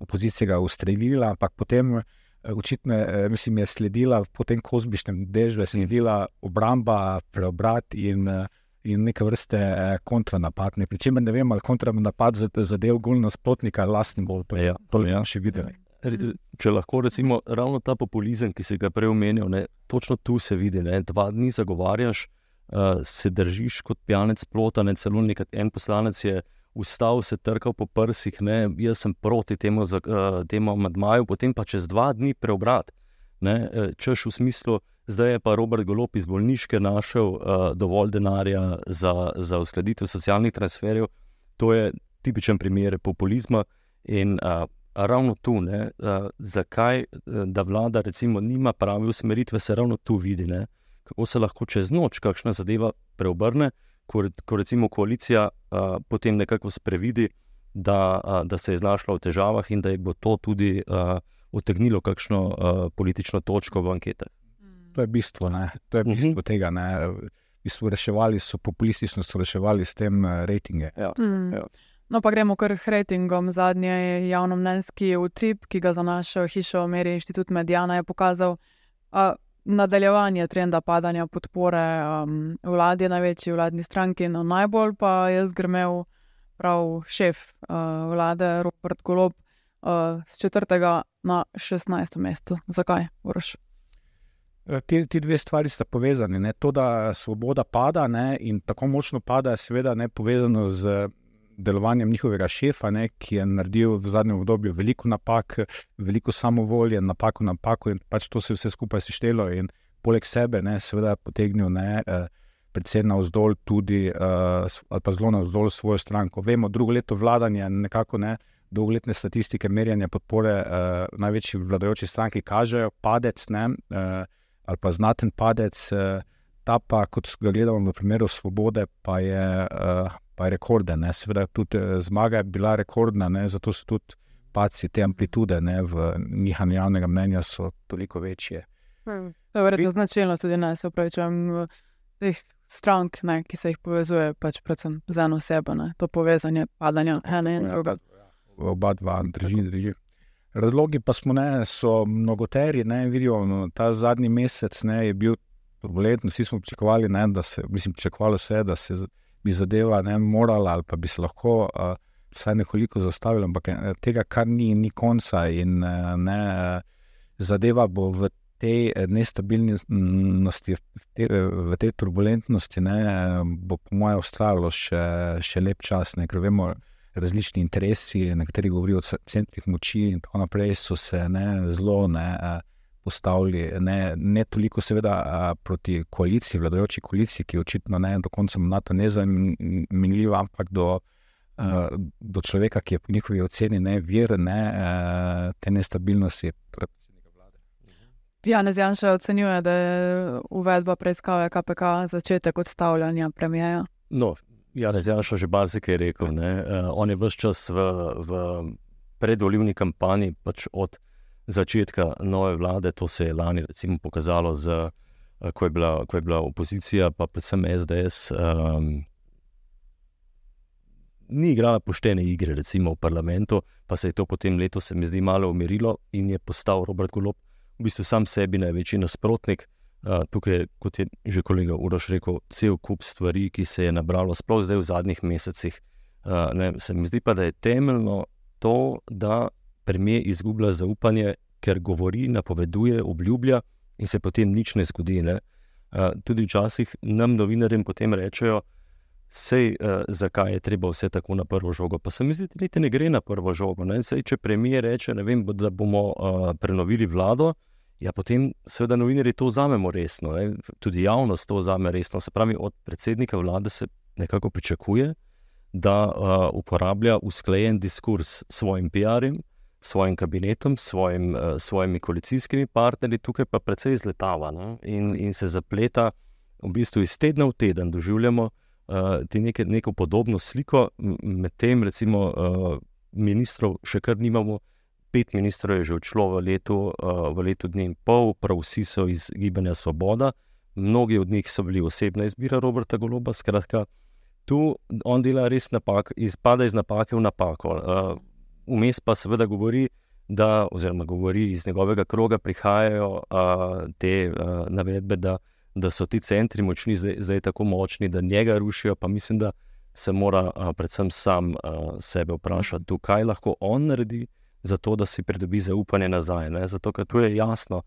opozicija 0.00 0.56
ga 0.56 0.64
ustrelila, 0.64 1.36
ampak 1.36 1.54
potem. 1.56 2.00
Očitno 2.40 2.96
mislim, 3.28 3.58
je 3.60 3.66
sledila 3.68 4.22
po 4.32 4.46
tem 4.48 4.62
kozmičnem 4.64 5.26
dežju, 5.28 5.66
sledila 5.68 6.22
obramba, 6.40 7.20
preobrat 7.36 7.92
in 7.92 8.24
uh, 8.24 8.46
in 8.84 9.04
neke 9.04 9.24
vrste 9.24 9.58
eh, 9.58 9.98
kontranapad. 10.04 10.78
Pričemer 10.88 11.22
ne 11.22 11.32
vem, 11.32 11.52
ali 11.52 11.60
kontranapad 11.60 12.40
zadev 12.56 12.98
gol 12.98 13.20
nasprotnika, 13.20 13.84
lastni 13.84 14.24
bo 14.24 14.42
to, 14.42 14.56
ja, 14.56 14.76
to 14.90 15.02
ja. 15.06 15.22
še 15.24 15.40
videli. 15.40 15.76
Če 16.60 16.72
lahko 16.72 17.02
recimo 17.04 17.40
ravno 17.46 17.80
ta 17.84 17.94
populizem, 17.96 18.54
ki 18.56 18.64
si 18.64 18.78
ga 18.80 18.88
prej 18.90 19.12
omenil, 19.12 19.50
ne, 19.52 19.66
točno 19.90 20.16
tu 20.16 20.38
se 20.40 20.56
vidi, 20.56 20.80
ne, 20.84 21.02
dva 21.04 21.28
dni 21.34 21.50
zagovarjaš, 21.52 22.22
uh, 22.72 23.02
se 23.04 23.28
držiš 23.30 23.82
kot 23.84 23.98
pijanec 24.08 24.44
plota, 24.48 24.84
ne 24.86 24.94
celo 24.96 25.20
nekaj. 25.20 25.50
En 25.52 25.68
poslanec 25.70 26.16
je 26.24 26.40
ustal, 26.72 27.20
se 27.26 27.36
trkal 27.36 27.74
po 27.76 27.84
prsih, 27.84 28.40
ne, 28.40 28.62
jaz 28.80 29.04
sem 29.04 29.12
proti 29.12 29.58
temu, 29.60 29.84
uh, 29.84 30.40
temu 30.48 30.72
amadmaju, 30.72 31.28
potem 31.28 31.52
pa 31.52 31.66
čez 31.68 31.88
dva 31.90 32.14
dni 32.16 32.32
preobrat. 32.32 32.94
Ne, 33.44 33.56
češ 33.96 34.26
v 34.28 34.34
smislu, 34.36 34.80
zdaj 35.10 35.32
je 35.32 35.40
pa 35.40 35.54
Robert 35.54 35.84
Golop 35.84 36.16
iz 36.16 36.26
bolniške 36.26 36.80
našel 36.80 37.34
uh, 37.34 37.40
dovolj 37.74 38.10
denarja 38.10 38.78
za, 38.86 39.32
za 39.36 39.58
uskladitev 39.58 40.06
socialnih 40.06 40.52
transferjev. 40.52 41.06
To 41.56 41.72
je 41.74 41.92
tipičen 42.22 42.58
primer 42.58 42.98
populizma. 42.98 43.64
In 44.04 44.38
uh, 44.42 44.64
ravno 44.94 45.34
tu, 45.42 45.60
ne, 45.60 45.90
uh, 45.98 46.28
zakaj 46.38 47.04
da 47.46 47.62
vlada 47.62 48.00
recimo, 48.00 48.40
nima 48.40 48.72
prave 48.72 49.06
usmeritve, 49.06 49.58
se 49.58 49.74
ravno 49.74 49.96
tu 49.96 50.16
vidi, 50.16 50.46
ne, 50.46 50.66
kako 51.04 51.26
se 51.26 51.38
lahko 51.38 51.66
čez 51.66 51.90
noč 51.90 52.18
kakšna 52.18 52.52
zadeva 52.52 52.92
preobrne, 53.16 53.70
ko, 54.06 54.24
ko 54.44 54.56
recimo 54.56 54.88
koalicija 54.88 55.48
uh, 55.48 55.96
potem 56.08 56.36
nekako 56.36 56.70
sprevidi, 56.70 57.28
da, 57.74 58.20
uh, 58.24 58.46
da 58.46 58.58
se 58.58 58.72
je 58.72 58.78
znašla 58.78 59.14
v 59.14 59.18
težavah 59.18 59.70
in 59.70 59.80
da 59.80 59.90
je 59.90 59.98
bo 59.98 60.14
to 60.14 60.36
tudi. 60.36 60.82
Uh, 60.86 61.18
Utegnilo 61.50 61.98
kakšno 62.00 62.40
uh, 62.46 62.92
politično 62.94 63.40
točko 63.40 63.80
v 63.82 63.90
anketah. 63.90 64.28
To 64.94 65.00
je 65.00 65.06
bistvo, 65.06 65.48
ne? 65.48 65.70
to 65.88 65.98
je 65.98 66.04
bistvo 66.04 66.28
uh 66.28 66.32
mhm. 66.32 66.38
-huh. 66.38 66.46
tega. 66.46 66.70
Mi 67.64 67.70
smo 67.70 67.88
reševali, 67.88 68.38
so 68.38 68.58
populistično 68.58 69.22
so 69.22 69.38
reševali 69.38 69.84
s 69.84 69.94
tem 69.94 70.24
uh, 70.24 70.44
rejtinge. 70.44 70.90
Ja. 70.96 71.12
Mm. 71.18 71.52
Ja. 71.52 71.66
No, 72.08 72.20
pa 72.20 72.30
gremo 72.30 72.56
kar 72.56 72.78
k 72.78 72.88
rejtingom. 72.88 73.52
Zadnji 73.52 73.86
je 73.86 74.28
javno 74.28 74.56
mnenjski 74.56 75.16
utrip, 75.16 75.66
ki 75.66 75.80
ga 75.80 75.92
za 75.92 76.02
našo 76.02 76.46
hišo 76.46 76.86
meri 76.86 77.12
inštitut 77.14 77.50
Medijana, 77.50 77.96
je 77.96 78.02
pokazal 78.02 78.56
uh, 79.12 79.18
nadaljevanje 79.64 80.48
trenda 80.48 80.80
padanja 80.80 81.26
podpore 81.26 82.02
um, 82.02 82.58
vladi, 82.62 83.08
največji 83.08 83.52
vladni 83.52 83.82
stranki. 83.82 84.28
No, 84.28 84.42
najbolj 84.42 84.94
pa 84.98 85.28
je 85.28 85.46
zgrmel 85.46 86.04
prav 86.56 87.02
šef 87.06 87.36
uh, 87.38 87.76
vlade, 88.10 88.62
Robert 88.62 89.02
Golop, 89.02 89.32
uh, 89.82 90.22
z 90.28 90.38
četrtega 90.38 91.02
na 91.22 91.44
šestnajsto 91.56 92.18
mesto. 92.18 92.58
Zakaj, 92.66 93.06
Uroš? 93.22 93.56
Eh, 94.70 94.80
ti, 94.80 95.06
ti 95.06 95.20
dve 95.20 95.38
stvari 95.38 95.68
sta 95.68 95.84
povezani. 95.84 96.38
Ne? 96.38 96.52
To, 96.52 96.70
da 96.70 97.14
svoboda 97.14 97.64
pada 97.64 98.06
ne? 98.06 98.36
in 98.40 98.60
tako 98.60 98.86
močno 98.86 99.20
pada, 99.20 99.50
je 99.50 99.56
seveda 99.56 99.94
ne 99.94 100.08
povezano 100.08 100.68
z 100.68 101.08
delovanjem 101.56 102.10
njihovega 102.10 102.48
šefa, 102.48 102.90
ne? 102.90 103.08
ki 103.18 103.36
je 103.36 103.46
naredil 103.46 103.96
v 103.96 104.08
zadnjem 104.08 104.38
obdobju 104.38 104.72
veliko 104.72 105.08
napak, 105.08 105.58
veliko 105.98 106.32
samovolje, 106.32 107.00
napako, 107.00 107.44
napako 107.44 107.90
in 107.90 107.98
pač 108.08 108.28
to 108.28 108.40
se 108.40 108.54
vse 108.54 108.70
skupaj 108.70 109.00
seštelo 109.00 109.50
in 109.50 109.68
poleg 110.02 110.24
sebe, 110.24 110.62
ne? 110.62 110.78
seveda, 110.80 111.16
potegnil 111.16 111.68
ne? 111.72 112.02
Eh, 112.06 112.28
predvsem 112.72 113.08
na 113.08 113.16
vzdolj 113.18 113.56
tudi, 113.64 114.04
uh, 114.14 114.70
ali 114.88 115.00
pa 115.02 115.12
zelo 115.12 115.30
na 115.34 115.40
vzdolj 115.42 115.72
svojo 115.74 115.98
stranko. 115.98 116.40
Vemo, 116.40 116.68
drugo 116.68 116.92
leto 116.92 117.14
vladanja, 117.14 117.68
nekako 117.68 118.18
ne. 118.18 118.36
Dolgoletne 118.70 119.14
statistike 119.14 119.68
merjanja 119.68 120.08
podpore 120.08 120.52
uh, 120.54 121.18
največji 121.18 121.58
vladajoči 121.60 122.06
stranki 122.06 122.42
kažejo 122.46 122.92
padec. 123.02 123.48
Ne, 123.50 123.64
uh, 123.90 124.22
ali 124.70 124.78
pa 124.80 124.92
znaten 124.92 125.30
padec, 125.30 125.92
eh, 125.92 126.22
ta 126.64 126.78
pa, 126.78 127.04
kot 127.06 127.28
ga 127.40 127.50
gledamo 127.50 127.90
v 127.90 127.94
primeru 127.96 128.28
Svobode, 128.28 128.86
pa 129.02 129.18
je, 129.18 129.66
eh, 129.66 130.18
pa 130.34 130.46
je 130.46 130.50
rekorden. 130.50 131.00
Ne. 131.00 131.12
Seveda, 131.12 131.46
tudi 131.46 131.78
eh, 131.78 131.98
zmaga 132.00 132.36
je 132.36 132.44
bila 132.44 132.76
rekordna, 132.76 133.28
ne, 133.28 133.48
zato 133.48 133.72
so 133.72 133.84
tudi 133.86 134.14
paci 134.52 134.88
te 134.88 135.02
amplitude 135.02 135.60
ne, 135.60 135.82
v 135.82 136.14
njihovem 136.18 136.72
javnega 136.72 137.06
mnenja 137.06 137.40
toliko 137.86 138.20
večje. 138.20 138.64
Hmm. 139.04 139.32
To 139.52 139.58
je 139.58 139.64
verjetno 139.64 139.90
značilno 139.90 140.36
tudi 140.36 140.56
nas, 140.56 140.84
upravičujem, 140.84 141.66
teh 142.18 142.42
strank, 142.66 143.22
ne, 143.22 143.42
ki 143.42 143.56
se 143.56 143.72
jih 143.72 143.78
povezuje, 143.78 144.34
pač 144.38 144.60
predvsem 144.62 145.00
z 145.06 145.18
eno 145.18 145.36
osebo, 145.36 145.74
ne, 145.74 145.92
to 145.98 146.08
povezanje 146.08 146.66
padanja 146.78 147.20
ene 147.24 147.56
in 147.56 147.68
druge. 147.70 147.96
Oba 148.58 148.94
dva, 148.94 149.22
drži, 149.26 149.62
drži. 149.70 149.94
Razlogi 150.54 151.00
pa 151.00 151.12
smo, 151.12 151.32
ne, 151.32 151.66
so 151.66 152.04
mnogoteri. 152.04 152.84
Ne, 152.84 153.06
vidijo, 153.08 153.44
no, 153.46 153.68
ta 153.74 153.92
zadnji 153.94 154.28
mesec 154.28 154.82
ne, 154.82 155.06
je 155.06 155.14
bil 155.14 155.36
turbulenten. 155.80 156.30
Vsi 156.30 156.44
smo 156.44 156.60
pričakovali, 156.60 157.08
ne, 157.08 157.26
da 157.28 157.42
se, 157.42 157.62
mislim, 157.68 157.92
pričakovali 157.92 158.36
vse, 158.36 158.62
da 158.64 158.76
se 158.76 158.94
bi 159.44 159.52
zadeva 159.52 160.02
ne 160.02 160.18
morala 160.18 160.70
ali 160.70 160.82
pa 160.82 160.96
bi 160.96 161.08
se 161.08 161.22
lahko 161.22 161.60
uh, 161.60 161.94
vsaj 162.30 162.54
nekoliko 162.54 163.00
zaustavila, 163.00 163.44
ampak 163.44 163.68
tega, 164.00 164.24
kar 164.24 164.46
ni, 164.46 164.74
ni 164.74 164.90
konca 164.90 165.48
in 165.48 165.82
uh, 165.84 166.16
ne, 166.16 166.80
zadeva 167.38 167.86
bo 167.86 168.10
v 168.10 168.28
tej 168.60 168.92
nestabilnosti, 169.08 170.74
v, 170.76 171.04
te, 171.16 171.26
v 171.70 171.76
tej 171.80 171.92
turbulentnosti, 171.96 172.80
ne, 172.84 172.98
bo 173.56 173.78
po 173.80 173.96
mojem 173.96 174.20
ustrajalo 174.20 174.68
še, 174.70 175.04
še 175.40 175.62
lep 175.64 175.80
čas. 175.80 176.12
Ne, 176.20 176.28
ker 176.28 176.42
vemo, 176.44 176.74
različni 177.14 177.62
interesi, 177.62 178.34
nekateri 178.34 178.68
govorijo 178.68 178.98
o 178.98 179.18
centrih 179.26 179.68
moči 179.68 180.08
in 180.08 180.20
tako 180.20 180.38
naprej, 180.38 180.74
so 180.74 180.96
se 180.96 181.28
ne, 181.28 181.72
zelo 181.72 182.08
ne, 182.08 182.60
postavili, 183.04 183.70
ne, 183.80 184.12
ne 184.16 184.44
toliko, 184.44 184.80
seveda, 184.80 185.54
proti 185.62 186.04
koaliciji, 186.10 186.60
vladajoči 186.60 187.00
koaliciji, 187.00 187.46
ki 187.46 187.56
je 187.56 187.60
očitno 187.60 187.98
ne, 187.98 188.18
do 188.18 188.28
konca 188.28 188.58
mandata 188.58 188.94
nezamenljiva, 188.94 190.38
ampak 190.40 190.70
do. 190.70 190.98
Do 192.20 192.40
človeka, 192.40 192.80
ki 192.80 192.94
je 192.94 192.98
po 192.98 193.12
njihovi 193.12 193.42
oceni 193.44 193.80
ne 193.80 193.98
vir 194.00 194.30
ne, 194.38 194.60
te 195.60 195.70
nestabilnosti, 195.70 196.52
Janez 198.44 198.78
Janša 198.78 199.12
ocenjuje, 199.12 199.60
da 199.62 199.72
je 199.72 200.40
uvedba 200.50 200.96
preiskave 200.96 201.48
KPK 201.48 201.82
začetek 202.10 202.58
odstavljanja 202.58 203.30
premijeja. 203.30 203.84
No, 204.10 204.34
Janez 204.80 205.08
Janša 205.08 205.36
že 205.36 205.46
marsikaj 205.46 205.96
rekel. 205.96 206.32
Uh, 206.32 206.90
on 206.94 207.10
je 207.10 207.16
vse 207.16 207.36
čas 207.36 207.68
v, 207.68 207.78
v 208.16 208.30
predvoljivni 209.20 209.74
kampanji, 209.74 210.32
pač 210.42 210.66
od 210.72 210.96
začetka 211.50 212.22
nove 212.22 212.56
vlade, 212.56 212.92
to 212.92 213.08
se 213.08 213.26
je 213.26 213.34
lani 213.34 213.64
recimo, 213.66 213.98
pokazalo, 213.98 214.54
z, 214.54 214.90
ko, 215.52 215.64
je 215.66 215.70
bila, 215.70 216.06
ko 216.06 216.16
je 216.16 216.20
bila 216.20 216.40
opozicija, 216.40 217.10
pa 217.10 217.26
predvsem 217.26 217.66
SDS. 217.76 218.32
Um, 218.32 219.04
Ni 221.30 221.52
igrala 221.52 221.78
poštene 221.78 222.24
igre, 222.26 222.56
recimo 222.58 222.96
v 222.96 222.98
parlamentu, 222.98 223.60
pa 223.86 223.96
se 223.96 224.08
je 224.08 224.16
to 224.18 224.26
potem 224.26 224.56
letos, 224.58 224.88
se 224.90 224.94
mi 224.94 225.06
zdi, 225.06 225.20
malo 225.20 225.50
umirilo 225.50 225.96
in 226.12 226.30
je 226.30 226.38
postal 226.38 226.82
Robert 226.84 227.12
Golop 227.14 227.36
v 227.80 227.88
bistvu 227.88 228.04
sam 228.04 228.26
sebi 228.28 228.60
največji 228.60 229.00
nasprotnik. 229.00 229.64
Uh, 229.64 229.79
tukaj, 230.02 230.66
kot 230.78 230.98
je 230.98 231.06
že 231.24 231.42
kolega 231.42 231.74
Uroš 231.74 232.08
rekel, 232.08 232.40
cel 232.48 232.78
kup 232.78 233.02
stvari, 233.02 233.50
ki 233.50 233.64
se 233.64 233.84
je 233.84 233.92
nabralo, 233.92 234.34
sploh 234.34 234.64
zdaj 234.64 234.76
v 234.76 234.82
zadnjih 234.82 235.22
mesecih. 235.22 235.80
Uh, 236.24 236.52
ne, 236.52 236.72
se 236.78 236.94
mi 236.94 237.08
zdi 237.08 237.20
pa, 237.20 237.34
da 237.34 237.44
je 237.44 237.52
temeljno 237.52 238.24
to, 238.58 239.00
da 239.10 239.48
premijer 239.84 240.26
izgublja 240.26 240.72
zaupanje, 240.72 241.34
ker 241.60 241.80
govori, 241.80 242.28
napoveduje, 242.28 243.02
obljublja 243.02 243.60
in 243.98 244.06
se 244.06 244.20
potem 244.20 244.52
nič 244.52 244.74
ne 244.74 244.84
zgodi. 244.84 245.22
Ne? 245.22 245.38
Uh, 245.92 246.12
tudi 246.24 246.44
včasih 246.44 246.96
nam 247.02 247.36
novinarjem 247.36 247.84
potem 247.84 248.14
rečejo, 248.14 248.60
sej, 249.30 249.76
zakaj 250.08 250.52
je 250.52 250.60
treba 250.60 250.88
vse 250.90 251.08
tako 251.08 251.34
na 251.34 251.44
prvo 251.44 251.72
žogo. 251.72 251.98
Pa 251.98 252.10
se 252.10 252.24
mi 252.24 252.34
zdi, 252.34 252.48
da 252.50 252.64
niti 252.64 252.80
ne 252.80 252.88
gre 252.90 253.10
na 253.10 253.20
prvo 253.20 253.52
žogo. 253.52 253.86
Sej, 254.02 254.22
če 254.22 254.36
premijer 254.36 254.84
reče, 254.84 255.14
vem, 255.22 255.44
da 255.46 255.70
bomo 255.70 256.12
prenovili 256.60 257.06
vlado. 257.06 257.52
Ja, 258.00 258.12
potem, 258.16 258.52
seveda, 258.64 258.96
novinari 258.96 259.32
to 259.36 259.50
vzamemo 259.50 259.90
resno, 259.92 260.32
ne? 260.32 260.54
tudi 260.80 261.02
javnost 261.02 261.48
to 261.48 261.58
vzame 261.60 261.92
resno. 261.92 262.20
Se 262.20 262.30
pravi, 262.30 262.56
od 262.58 262.72
predsednika 262.84 263.36
vlade 263.36 263.70
se 263.70 263.86
nekako 264.16 264.50
pričakuje, 264.50 265.14
da 265.72 266.04
uh, 266.04 266.48
uporablja 266.52 267.18
usklajen 267.22 267.78
diskurs 267.78 268.28
s 268.28 268.44
svojim 268.48 268.90
PR-jem, 268.90 269.42
svojim 269.80 270.16
kabinetom, 270.16 270.76
svojim, 270.76 271.34
uh, 271.34 271.40
svojimi 271.58 272.00
koalicijskimi 272.00 272.66
partnerji, 272.66 273.18
tukaj 273.18 273.44
pa 273.44 273.58
precej 273.58 273.92
izletava 273.92 274.52
in, 274.82 275.16
in 275.16 275.34
se 275.34 275.46
zapleta, 275.46 276.10
v 276.62 276.72
bistvu 276.72 277.02
iz 277.02 277.18
tedna 277.18 277.44
v 277.44 277.52
teden 277.52 277.90
doživljamo 277.90 278.42
uh, 278.88 278.94
neke, 279.34 279.64
neko 279.64 279.92
podobno 279.92 280.38
sliko, 280.38 280.88
medtem, 281.22 281.84
recimo, 281.84 282.26
uh, 282.28 282.78
ministrov 283.12 283.78
še 283.84 284.00
kar 284.00 284.18
nimamo 284.18 284.58
pet 285.12 285.32
ministrov 285.34 285.80
je 285.80 285.84
že 285.84 285.94
odšlo 285.94 286.38
v 286.38 286.42
letu, 286.46 286.94
uh, 286.94 287.30
v 287.34 287.50
letu 287.50 287.68
dni 287.68 287.92
in 287.92 287.94
pol, 287.94 288.34
prav 288.34 288.62
vsi 288.62 288.84
so 288.84 289.08
iz 289.10 289.30
Gibanja 289.34 289.74
Svoboda, 289.74 290.32
mnogi 290.74 291.18
od 291.18 291.30
njih 291.30 291.50
so 291.50 291.62
bili 291.62 291.80
osebna 291.80 292.24
izbira 292.24 292.58
Roberta 292.58 292.96
Goloba. 292.96 293.32
Skratka, 293.32 293.84
tu 294.44 294.76
on 295.04 295.22
dela 295.22 295.48
res 295.48 295.70
napak, 295.70 296.12
izpada 296.16 296.64
iz 296.64 296.74
napake 296.74 297.16
v 297.16 297.20
napako. 297.20 297.68
Uh, 297.74 298.18
vmes 298.66 299.00
pa 299.00 299.14
seveda 299.14 299.46
govori, 299.46 299.88
da, 300.28 300.68
oziroma 300.70 301.04
govori 301.04 301.50
iz 301.50 301.66
njegovega 301.66 302.04
kroga, 302.04 302.38
prihajajo 302.38 303.10
uh, 303.10 303.90
te 303.98 304.30
navedbe, 304.68 305.16
da, 305.16 305.38
da 305.74 305.90
so 305.90 306.06
ti 306.06 306.20
centri 306.20 306.62
močni, 306.62 306.94
zdaj, 306.94 307.16
zdaj 307.18 307.40
tako 307.50 307.64
močni, 307.64 308.08
da 308.08 308.20
njega 308.20 308.58
rušijo. 308.58 308.94
Pa 308.94 309.08
mislim, 309.08 309.38
da 309.38 309.50
se 309.94 310.12
mora 310.12 310.50
uh, 310.56 310.70
predvsem 310.76 311.10
sam 311.10 311.50
uh, 311.50 311.98
sebe 312.00 312.32
vprašati, 312.38 312.98
kaj 313.02 313.24
lahko 313.24 313.54
on 313.60 313.86
naredi 313.86 314.26
zato 314.62 314.96
da 314.96 315.06
si 315.06 315.22
pridobi 315.22 315.60
zaupanje 315.60 316.08
nazaj. 316.08 316.50
Ne? 316.50 316.68
Zato, 316.68 316.92
ker 316.92 317.06
tu 317.06 317.18
je 317.18 317.36
jasno, 317.36 317.82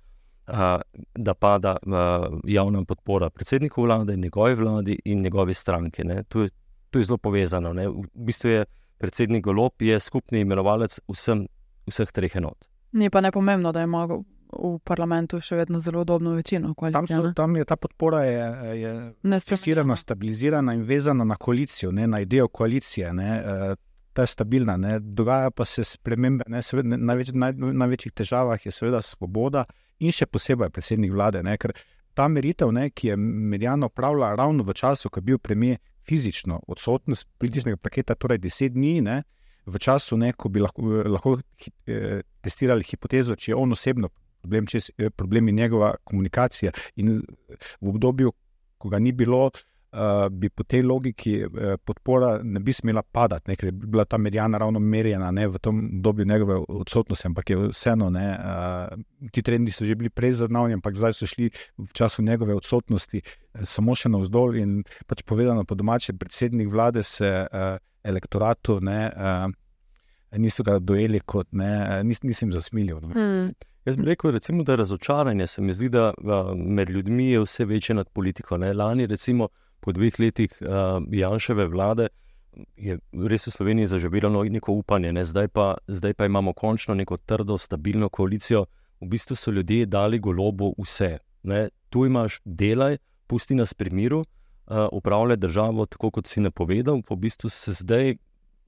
a, 0.47 0.81
da 1.15 1.33
pada 1.33 1.77
a, 1.77 2.29
javna 2.43 2.83
podpora 2.85 3.29
predsedniku 3.29 3.83
vlade, 3.83 4.15
njegovi 4.15 4.55
vladi 4.55 4.99
in 5.05 5.21
njegovi 5.21 5.53
stranki. 5.53 6.03
Tu 6.27 6.41
je, 6.41 6.49
tu 6.89 6.99
je 6.99 7.05
zelo 7.05 7.17
povezano. 7.17 7.73
Ne? 7.73 7.87
V 7.87 8.07
bistvu 8.13 8.49
je 8.49 8.65
predsednik 8.97 9.43
Golop 9.43 9.81
je 9.81 9.99
skupni 9.99 10.39
imenovalec 10.39 10.99
vsem, 11.11 11.47
vseh 11.87 12.11
treh 12.11 12.35
enot. 12.35 12.67
Ni 12.91 13.09
pa 13.09 13.21
ne 13.21 13.31
pomembno, 13.31 13.71
da 13.71 13.81
ima 13.83 14.05
v 14.53 14.77
parlamentu 14.85 15.39
še 15.41 15.57
vedno 15.63 15.79
zelo 15.81 16.03
podobno 16.03 16.35
večino. 16.37 16.73
Tam, 16.93 17.07
so, 17.09 17.31
tam 17.35 17.55
je 17.57 17.65
ta 17.65 17.75
podpora 17.75 18.21
je, 18.23 18.43
je 18.79 19.39
fiksirana, 19.41 19.95
stabilizirana 19.97 20.75
in 20.77 20.83
vezana 20.87 21.25
na 21.25 21.35
koalicijo, 21.35 21.91
ne, 21.91 22.07
na 22.07 22.21
idejo 22.21 22.47
koalicije. 22.47 23.13
Ne, 23.13 23.31
uh, 23.41 23.73
ta 24.13 24.23
je 24.23 24.31
stabilna. 24.33 24.77
Ne. 24.77 24.99
Dogaja 24.99 25.51
pa 25.51 25.65
se 25.65 25.83
spremembe. 25.83 26.45
Seveda, 26.61 26.97
največ, 26.97 27.33
naj, 27.33 27.55
največjih 27.57 28.13
težavah 28.13 28.65
je 28.65 28.71
seveda 28.71 29.01
svoboda 29.01 29.65
in 29.99 30.13
še 30.13 30.27
posebej 30.29 30.71
predsednik 30.73 31.13
vlade. 31.13 31.43
Ne, 31.43 31.57
ker 31.57 31.73
ta 32.13 32.27
meritev, 32.29 32.71
ne, 32.75 32.89
ki 32.93 33.13
je 33.13 33.17
medijano 33.17 33.89
pravila 33.89 34.33
ravno 34.37 34.63
v 34.63 34.75
času, 34.77 35.09
ko 35.09 35.21
je 35.21 35.29
bil 35.31 35.41
premijer 35.41 35.81
fizično 36.03 36.59
odsoten 36.67 37.15
z 37.15 37.25
političnega 37.39 37.77
paketa, 37.77 38.15
torej 38.15 38.41
deset 38.43 38.75
dni. 38.75 38.99
Ne, 39.01 39.23
V 39.63 39.79
času, 39.79 40.17
ne, 40.19 40.33
ko 40.35 40.49
bi 40.51 40.59
lahko, 40.59 40.83
lahko 41.07 41.37
eh, 41.87 42.19
testirali 42.43 42.83
hipotezo, 42.83 43.37
če 43.39 43.53
je 43.53 43.55
on 43.55 43.71
osebno 43.71 44.09
problem, 44.43 44.67
če 44.67 44.81
je 44.99 45.09
problem 45.15 45.53
njegova 45.55 45.93
komunikacija. 46.03 46.73
In 46.99 47.13
v 47.15 47.93
obdobju, 47.93 48.33
ko 48.75 48.91
ga 48.91 48.99
ni 48.99 49.13
bilo, 49.15 49.45
uh, 49.93 50.29
bi 50.29 50.49
po 50.49 50.63
tej 50.63 50.81
logiki 50.81 51.35
uh, 51.45 51.75
podpora 51.85 52.39
ne 52.43 52.59
bi 52.59 52.73
smela 52.73 53.03
padati, 53.03 53.51
ne, 53.51 53.55
ker 53.55 53.69
je 53.69 53.71
bila 53.71 54.05
ta 54.05 54.17
medijana 54.17 54.57
ravno 54.57 54.79
merjena 54.79 55.31
ne, 55.31 55.47
v 55.47 55.61
tem 55.61 55.79
obdobju 55.97 56.25
njegove 56.25 56.59
odsotnosti, 56.67 57.27
ampak 57.27 57.49
je 57.49 57.57
vseeno, 57.67 58.09
ne, 58.09 58.27
uh, 58.33 59.29
ti 59.31 59.41
trendi 59.41 59.71
so 59.71 59.85
že 59.85 59.95
bili 59.95 60.09
prej 60.09 60.39
zaznavni, 60.41 60.73
ampak 60.79 60.97
zdaj 60.97 61.17
so 61.17 61.29
šli 61.29 61.49
v 61.77 61.89
času 61.93 62.25
njegove 62.25 62.55
odsotnosti 62.55 63.21
uh, 63.21 63.65
samo 63.65 63.95
še 63.95 64.09
navzdol 64.09 64.57
in 64.57 64.81
pač 65.07 65.21
povedano 65.25 65.63
po 65.63 65.75
domače, 65.75 66.17
predsednik 66.17 66.71
vlade 66.71 67.03
se 67.03 67.45
uh, 67.45 67.77
elektoratu 68.03 68.79
ne. 68.81 69.01
Uh, 69.15 69.51
Niso 70.33 70.63
ga 70.65 70.79
dojeli 70.81 71.19
kot 71.29 71.51
ne, 71.53 72.01
nis, 72.03 72.23
nisem 72.25 72.49
zasmilil. 72.49 72.97
No. 73.03 73.11
Hmm. 73.13 73.51
Jaz 73.85 73.97
bi 73.99 74.07
rekel, 74.07 74.31
recimo, 74.31 74.63
da 74.63 74.73
je 74.73 74.77
razočaranje. 74.77 75.47
Se 75.47 75.61
mi 75.61 75.73
zdi, 75.73 75.89
da 75.89 76.13
med 76.55 76.89
ljudmi 76.89 77.31
je 77.31 77.39
vse 77.43 77.65
večje 77.65 77.95
nad 77.95 78.09
politiko. 78.09 78.57
Ne. 78.57 78.73
Lani, 78.73 79.07
recimo, 79.07 79.47
po 79.83 79.91
dveh 79.91 80.19
letih 80.19 80.53
uh, 80.61 81.03
Janševe 81.11 81.67
vlade 81.67 82.07
je 82.77 82.97
res 83.27 83.47
v 83.47 83.51
Sloveniji 83.51 83.89
zaživelo 83.91 84.43
neko 84.43 84.71
upanje, 84.71 85.11
ne? 85.13 85.25
zdaj, 85.25 85.47
pa, 85.47 85.73
zdaj 85.87 86.13
pa 86.13 86.25
imamo 86.25 86.53
končno 86.53 86.95
neko 86.95 87.17
trdo, 87.17 87.57
stabilno 87.57 88.09
koalicijo. 88.09 88.65
V 89.01 89.09
bistvu 89.09 89.35
so 89.35 89.51
ljudje 89.51 89.85
dali 89.85 90.19
golobo 90.19 90.71
vse. 90.77 91.17
Ne? 91.43 91.69
Tu 91.89 92.05
imaš 92.05 92.39
delaj, 92.45 92.97
pusti 93.27 93.55
nas 93.55 93.73
pri 93.73 93.89
miru, 93.89 94.19
uh, 94.19 94.87
upravljaj 94.91 95.37
državo 95.37 95.85
tako, 95.85 96.11
kot 96.11 96.27
si 96.27 96.41
napovedal. 96.41 97.01
Po 97.01 97.15
bistvu 97.15 97.49
se 97.49 97.73
zdaj, 97.73 98.15